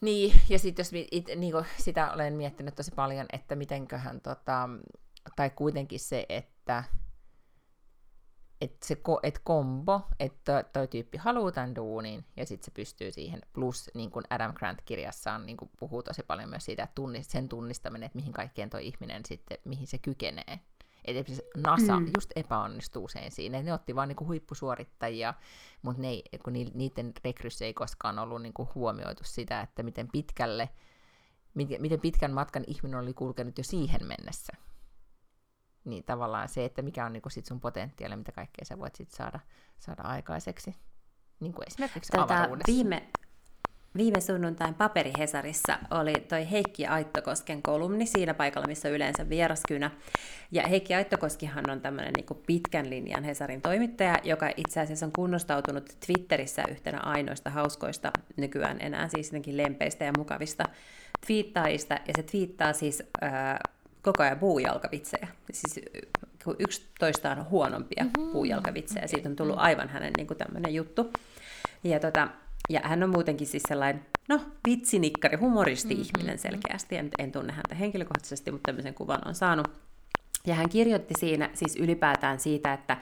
Niin, 0.00 0.40
ja 0.48 0.58
sitten 0.58 0.80
jos 0.82 1.06
it, 1.10 1.30
niinku, 1.36 1.64
sitä 1.78 2.12
olen 2.12 2.34
miettinyt 2.34 2.74
tosi 2.74 2.90
paljon, 2.96 3.26
että 3.32 3.56
mitenköhän, 3.56 4.20
tota, 4.20 4.68
tai 5.36 5.50
kuitenkin 5.50 6.00
se, 6.00 6.26
että 6.28 6.84
että 8.60 8.86
se 8.86 8.96
ko, 8.96 9.20
et 9.22 9.38
kombo, 9.44 10.00
että 10.18 10.64
toi 10.72 10.88
tyyppi 10.88 11.18
haluaa 11.18 11.52
tämän 11.52 11.74
duunin, 11.74 12.24
ja 12.36 12.46
sitten 12.46 12.64
se 12.64 12.70
pystyy 12.70 13.12
siihen, 13.12 13.40
plus 13.52 13.90
niin 13.94 14.10
kuin 14.10 14.24
Adam 14.30 14.54
Grant-kirjassaan 14.54 15.46
niin 15.46 15.56
kuin 15.56 15.70
puhuu 15.78 16.02
tosi 16.02 16.22
paljon 16.22 16.48
myös 16.50 16.64
siitä, 16.64 16.82
että 16.82 16.94
tunnist, 16.94 17.30
sen 17.30 17.48
tunnistaminen, 17.48 18.06
että 18.06 18.18
mihin 18.18 18.32
kaikkeen 18.32 18.70
toi 18.70 18.86
ihminen 18.86 19.22
sitten, 19.24 19.58
mihin 19.64 19.86
se 19.86 19.98
kykenee. 19.98 20.60
Että 21.04 21.32
NASA 21.56 22.00
mm. 22.00 22.06
just 22.06 22.30
epäonnistuu 22.36 23.04
usein 23.04 23.32
siinä. 23.32 23.62
Ne 23.62 23.72
otti 23.72 23.94
vaan 23.94 24.08
niinku 24.08 24.26
huippusuorittajia, 24.26 25.34
mutta 25.82 26.02
ne 26.02 26.08
ei, 26.08 26.24
kun 26.44 26.52
ni, 26.52 26.70
niiden 26.74 27.12
rekryssä 27.24 27.64
ei 27.64 27.74
koskaan 27.74 28.18
ollut 28.18 28.42
niinku 28.42 28.68
huomioitu 28.74 29.24
sitä, 29.24 29.60
että 29.60 29.82
miten 29.82 30.08
pitkälle, 30.12 30.68
miten, 31.54 31.82
miten 31.82 32.00
pitkän 32.00 32.32
matkan 32.32 32.64
ihminen 32.66 33.00
oli 33.00 33.14
kulkenut 33.14 33.58
jo 33.58 33.64
siihen 33.64 34.06
mennessä. 34.06 34.52
Niin 35.84 36.04
tavallaan 36.04 36.48
se, 36.48 36.64
että 36.64 36.82
mikä 36.82 37.06
on 37.06 37.12
niinku 37.12 37.30
sit 37.30 37.46
sun 37.46 37.60
potentiaali, 37.60 38.16
mitä 38.16 38.32
kaikkea 38.32 38.64
sä 38.64 38.78
voit 38.78 38.94
sit 38.94 39.10
saada, 39.10 39.40
saada 39.78 40.02
aikaiseksi. 40.02 40.74
Niin 41.40 41.52
kuin 41.52 41.64
esimerkiksi 41.66 42.12
Tota, 42.12 42.34
avaruudessa. 42.34 42.72
viime, 42.72 43.02
viime 43.96 44.20
sunnuntain 44.20 44.74
paperihesarissa 44.74 45.78
oli 45.90 46.12
toi 46.12 46.50
Heikki 46.50 46.86
Aittokosken 46.86 47.62
kolumni 47.62 48.06
siinä 48.06 48.34
paikalla, 48.34 48.66
missä 48.66 48.88
yleensä 48.88 49.28
vieraskynä. 49.28 49.90
Ja 50.50 50.66
Heikki 50.66 50.94
Aittokoskihan 50.94 51.70
on 51.70 51.80
tämmöinen 51.80 52.12
niin 52.16 52.40
pitkän 52.46 52.90
linjan 52.90 53.24
Hesarin 53.24 53.62
toimittaja, 53.62 54.18
joka 54.24 54.50
itse 54.56 54.80
asiassa 54.80 55.06
on 55.06 55.12
kunnostautunut 55.12 55.96
Twitterissä 56.06 56.64
yhtenä 56.70 57.00
ainoista 57.00 57.50
hauskoista 57.50 58.10
nykyään 58.36 58.76
enää 58.80 59.08
siis 59.08 59.26
jotenkin 59.26 59.56
lempeistä 59.56 60.04
ja 60.04 60.12
mukavista 60.18 60.64
twiittaajista. 61.26 61.94
Ja 61.94 62.12
se 62.16 62.22
twiittaa 62.22 62.72
siis 62.72 63.02
ää, 63.20 63.58
koko 64.02 64.22
ajan 64.22 64.38
puujalkavitsejä. 64.38 65.28
Siis 65.52 65.80
yksi 66.58 66.88
toistaan 66.98 67.50
huonompia 67.50 68.04
mm-hmm. 68.04 68.32
puujalkavitsejä. 68.32 69.06
Siitä 69.06 69.28
on 69.28 69.36
tullut 69.36 69.58
aivan 69.58 69.88
hänen 69.88 70.12
niin 70.16 70.26
tämmöinen 70.38 70.74
juttu. 70.74 71.12
Ja, 71.84 72.00
tota, 72.00 72.28
ja 72.70 72.80
hän 72.84 73.02
on 73.02 73.10
muutenkin 73.10 73.46
siis 73.46 73.62
sellainen, 73.68 74.06
no, 74.28 74.40
vitsinikkari, 74.68 75.36
humoristi-ihminen 75.36 76.38
selkeästi. 76.38 76.96
En, 76.96 77.08
en 77.18 77.32
tunne 77.32 77.52
häntä 77.52 77.74
henkilökohtaisesti, 77.74 78.50
mutta 78.50 78.66
tämmöisen 78.66 78.94
kuvan 78.94 79.28
on 79.28 79.34
saanut. 79.34 79.68
Ja 80.46 80.54
hän 80.54 80.68
kirjoitti 80.68 81.14
siinä 81.18 81.50
siis 81.54 81.76
ylipäätään 81.76 82.40
siitä, 82.40 82.72
että, 82.72 82.96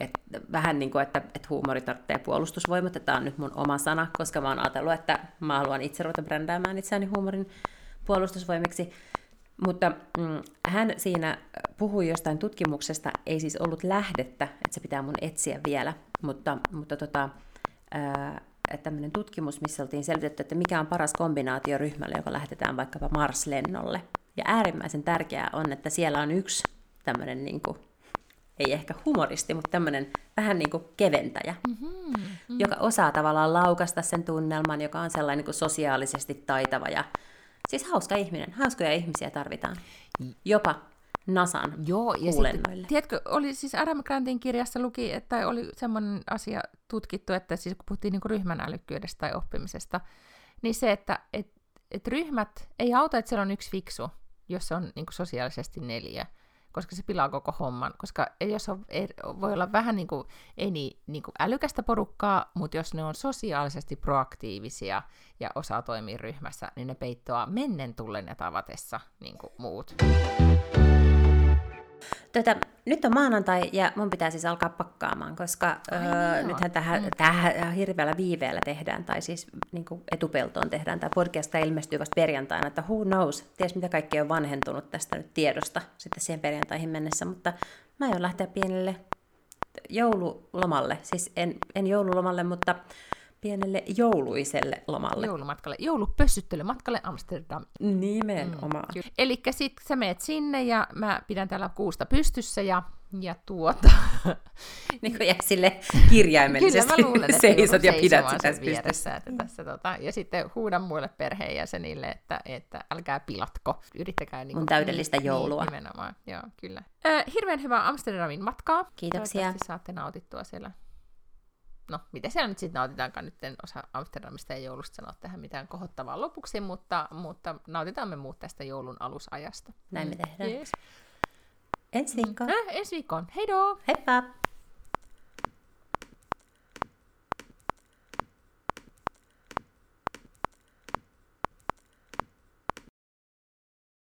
että 0.00 0.20
vähän 0.52 0.78
niin 0.78 0.90
kuin, 0.90 1.02
että, 1.02 1.22
että 1.34 1.48
huumori 1.50 1.80
tarvitsee 1.80 2.18
puolustusvoimat, 2.18 2.96
että 2.96 3.06
tämä 3.06 3.18
on 3.18 3.24
nyt 3.24 3.38
mun 3.38 3.52
oma 3.54 3.78
sana, 3.78 4.06
koska 4.18 4.40
mä 4.40 4.48
oon 4.48 4.58
ajatellut, 4.58 4.92
että 4.92 5.18
mä 5.40 5.58
haluan 5.58 5.82
itse 5.82 6.02
ruveta 6.02 6.22
brändäämään 6.22 6.78
itseäni 6.78 7.06
huumorin 7.06 7.48
puolustusvoimiksi. 8.04 8.92
Mutta 9.66 9.92
mm, 10.18 10.42
hän 10.68 10.92
siinä 10.96 11.38
puhui 11.76 12.08
jostain 12.08 12.38
tutkimuksesta, 12.38 13.10
ei 13.26 13.40
siis 13.40 13.56
ollut 13.56 13.84
lähdettä, 13.84 14.44
että 14.44 14.74
se 14.74 14.80
pitää 14.80 15.02
mun 15.02 15.14
etsiä 15.20 15.60
vielä, 15.66 15.94
mutta, 16.22 16.58
mutta 16.72 16.96
tota, 16.96 17.28
ää, 17.90 18.40
tämmöinen 18.82 19.10
tutkimus, 19.10 19.60
missä 19.60 19.82
oltiin 19.82 20.04
selvitetty, 20.04 20.42
että 20.42 20.54
mikä 20.54 20.80
on 20.80 20.86
paras 20.86 21.12
kombinaatio 21.12 21.78
ryhmälle, 21.78 22.14
joka 22.16 22.32
lähetetään 22.32 22.76
vaikkapa 22.76 23.08
Mars-lennolle. 23.08 24.02
Ja 24.36 24.44
äärimmäisen 24.46 25.02
tärkeää 25.02 25.50
on, 25.52 25.72
että 25.72 25.90
siellä 25.90 26.20
on 26.20 26.30
yksi 26.30 26.62
tämmöinen, 27.04 27.44
niin 27.44 27.60
kuin, 27.60 27.78
ei 28.58 28.72
ehkä 28.72 28.94
humoristi, 29.04 29.54
mutta 29.54 29.70
tämmöinen 29.70 30.10
vähän 30.36 30.58
niin 30.58 30.70
kuin 30.70 30.84
keventäjä, 30.96 31.54
mm-hmm, 31.68 31.88
mm-hmm. 31.88 32.60
joka 32.60 32.76
osaa 32.80 33.12
tavallaan 33.12 33.52
laukasta 33.52 34.02
sen 34.02 34.24
tunnelman, 34.24 34.80
joka 34.80 35.00
on 35.00 35.10
sellainen 35.10 35.38
niin 35.38 35.44
kuin 35.44 35.54
sosiaalisesti 35.54 36.34
taitava 36.34 36.86
ja 36.86 37.04
Siis 37.68 37.90
hauska 37.90 38.16
ihminen. 38.16 38.52
Hauskoja 38.52 38.92
ihmisiä 38.92 39.30
tarvitaan. 39.30 39.76
Jopa 40.44 40.74
Nasan 41.26 41.74
Joo, 41.86 42.14
ja 42.14 42.32
sitten, 42.32 42.86
tiedätkö, 42.88 43.20
oli 43.24 43.54
siis 43.54 43.74
Adam 43.74 44.02
Grantin 44.04 44.40
kirjassa 44.40 44.80
luki, 44.80 45.12
että 45.12 45.48
oli 45.48 45.70
semmoinen 45.76 46.22
asia 46.30 46.60
tutkittu, 46.88 47.32
että 47.32 47.56
siis 47.56 47.76
kun 47.76 47.84
puhuttiin 47.88 48.12
niin 48.12 48.20
ryhmän 48.24 48.60
älykkyydestä 48.60 49.18
tai 49.18 49.34
oppimisesta, 49.34 50.00
niin 50.62 50.74
se, 50.74 50.92
että 50.92 51.18
et, 51.32 51.52
et 51.90 52.08
ryhmät 52.08 52.68
ei 52.78 52.94
auta, 52.94 53.18
että 53.18 53.28
siellä 53.28 53.42
on 53.42 53.50
yksi 53.50 53.70
fiksu, 53.70 54.10
jos 54.48 54.72
on 54.72 54.92
niin 54.96 55.06
sosiaalisesti 55.10 55.80
neljä, 55.80 56.26
koska 56.72 56.96
se 56.96 57.02
pilaa 57.02 57.28
koko 57.28 57.54
homman. 57.58 57.92
Koska 57.98 58.26
jos 58.40 58.68
on, 58.68 58.84
ei, 58.88 59.08
voi 59.40 59.52
olla 59.52 59.72
vähän 59.72 59.96
niin 59.96 60.08
kuin, 60.08 60.28
ei 60.56 60.70
niin, 60.70 60.98
niin 61.06 61.22
kuin 61.22 61.34
älykästä 61.38 61.82
porukkaa, 61.82 62.50
mutta 62.54 62.76
jos 62.76 62.94
ne 62.94 63.04
on 63.04 63.14
sosiaalisesti 63.14 63.96
proaktiivisia 63.96 65.02
ja 65.40 65.50
osaa 65.54 65.82
toimia 65.82 66.18
ryhmässä, 66.18 66.68
niin 66.76 66.86
ne 66.86 66.94
peittoaa 66.94 67.46
mennen 67.46 67.94
tullen 67.94 68.26
ja 68.26 68.34
tavatessa 68.34 69.00
niin 69.20 69.38
kuin 69.38 69.52
muut. 69.58 69.94
Tätä, 72.32 72.56
nyt 72.84 73.04
on 73.04 73.14
maanantai 73.14 73.70
ja 73.72 73.92
mun 73.96 74.10
pitää 74.10 74.30
siis 74.30 74.44
alkaa 74.44 74.68
pakkaamaan, 74.68 75.36
koska 75.36 75.80
öö, 75.92 76.42
nythän 76.42 76.70
tähän, 76.70 77.02
mm. 77.02 77.08
tähän 77.16 77.72
hirveällä 77.72 78.16
viiveellä 78.16 78.60
tehdään, 78.64 79.04
tai 79.04 79.22
siis 79.22 79.46
niin 79.72 79.84
kuin 79.84 80.02
etupeltoon 80.12 80.70
tehdään. 80.70 81.00
Tämä 81.00 81.10
podcast 81.14 81.54
ilmestyy 81.54 81.98
vasta 81.98 82.14
perjantaina, 82.14 82.66
että 82.66 82.82
who 82.88 83.04
knows, 83.04 83.42
ties 83.56 83.74
mitä 83.74 83.88
kaikki 83.88 84.20
on 84.20 84.28
vanhentunut 84.28 84.90
tästä 84.90 85.16
nyt 85.16 85.34
tiedosta 85.34 85.80
sitten 85.98 86.22
siihen 86.22 86.40
perjantaihin 86.40 86.88
mennessä, 86.88 87.24
mutta 87.24 87.52
mä 87.98 88.06
aion 88.06 88.22
lähteä 88.22 88.46
pienelle 88.46 88.96
joululomalle, 89.88 90.98
siis 91.02 91.32
en, 91.36 91.54
en 91.74 91.86
joululomalle, 91.86 92.42
mutta 92.42 92.74
pienelle 93.40 93.82
jouluiselle 93.96 94.82
lomalle. 94.86 95.26
Joulumatkalle, 95.26 95.76
joulupössyttelymatkalle 95.78 97.00
Amsterdam. 97.02 97.64
Nimenomaan. 97.80 98.84
Mm, 98.94 99.02
Eli 99.18 99.42
sitten 99.50 99.86
sä 99.88 99.96
meet 99.96 100.20
sinne 100.20 100.62
ja 100.62 100.86
mä 100.94 101.22
pidän 101.26 101.48
täällä 101.48 101.70
kuusta 101.74 102.06
pystyssä 102.06 102.62
ja, 102.62 102.82
ja 103.20 103.34
tuota... 103.46 103.90
niin 105.02 105.16
kuin 105.16 105.36
sille 105.44 105.80
kirjaimellisesti 106.10 106.94
Kyllä 106.94 107.02
mä 107.02 107.08
luulen, 107.08 107.30
että 107.30 107.40
seisot 107.40 107.84
ja 107.84 107.92
pidät 107.92 108.28
sitä 108.28 108.60
vieressä, 108.60 109.16
että 109.16 109.30
tässä, 109.38 109.64
tota, 109.64 109.96
ja 110.00 110.12
sitten 110.12 110.50
huudan 110.54 110.82
muille 110.82 111.08
perheenjäsenille, 111.18 112.06
että, 112.06 112.40
että 112.44 112.84
älkää 112.90 113.20
pilatko, 113.20 113.80
yrittäkää 113.94 114.44
niin 114.44 114.56
Mun 114.58 114.66
täydellistä 114.66 115.16
joulua. 115.16 115.64
Niin, 115.64 115.72
nimenomaan, 115.72 116.16
joo, 116.26 116.42
kyllä. 116.56 116.82
Äh, 117.06 117.24
hirveän 117.34 117.62
hyvää 117.62 117.88
Amsterdamin 117.88 118.44
matkaa. 118.44 118.84
Kiitoksia. 118.96 119.40
Toivottavasti 119.40 119.66
saatte 119.66 119.92
nautittua 119.92 120.44
siellä. 120.44 120.70
No, 121.90 121.98
miten 122.12 122.30
siellä 122.30 122.48
nyt 122.48 122.58
sitten 122.58 122.78
nautitaankaan, 122.78 123.24
nyt 123.24 123.44
en 123.44 123.56
osaa 123.64 123.86
Amsterdamista 123.92 124.52
ja 124.52 124.58
joulusta 124.58 124.94
sanoa 124.94 125.14
tähän 125.20 125.40
mitään 125.40 125.68
kohottavaa 125.68 126.20
lopuksi, 126.20 126.60
mutta, 126.60 127.08
mutta 127.10 127.54
nautitaan 127.66 128.08
me 128.08 128.16
muut 128.16 128.38
tästä 128.38 128.64
joulun 128.64 128.96
alusajasta. 129.00 129.72
Näin 129.90 130.08
me 130.08 130.16
tehdään. 130.16 130.50
Yes. 130.50 130.72
Ensi 131.92 132.16
viikkoon. 132.16 132.50
Äh, 132.50 132.56
ensi 132.68 132.96
viikkoon. 132.96 133.26
Heidoo! 133.36 133.78
Heippa! 133.88 134.39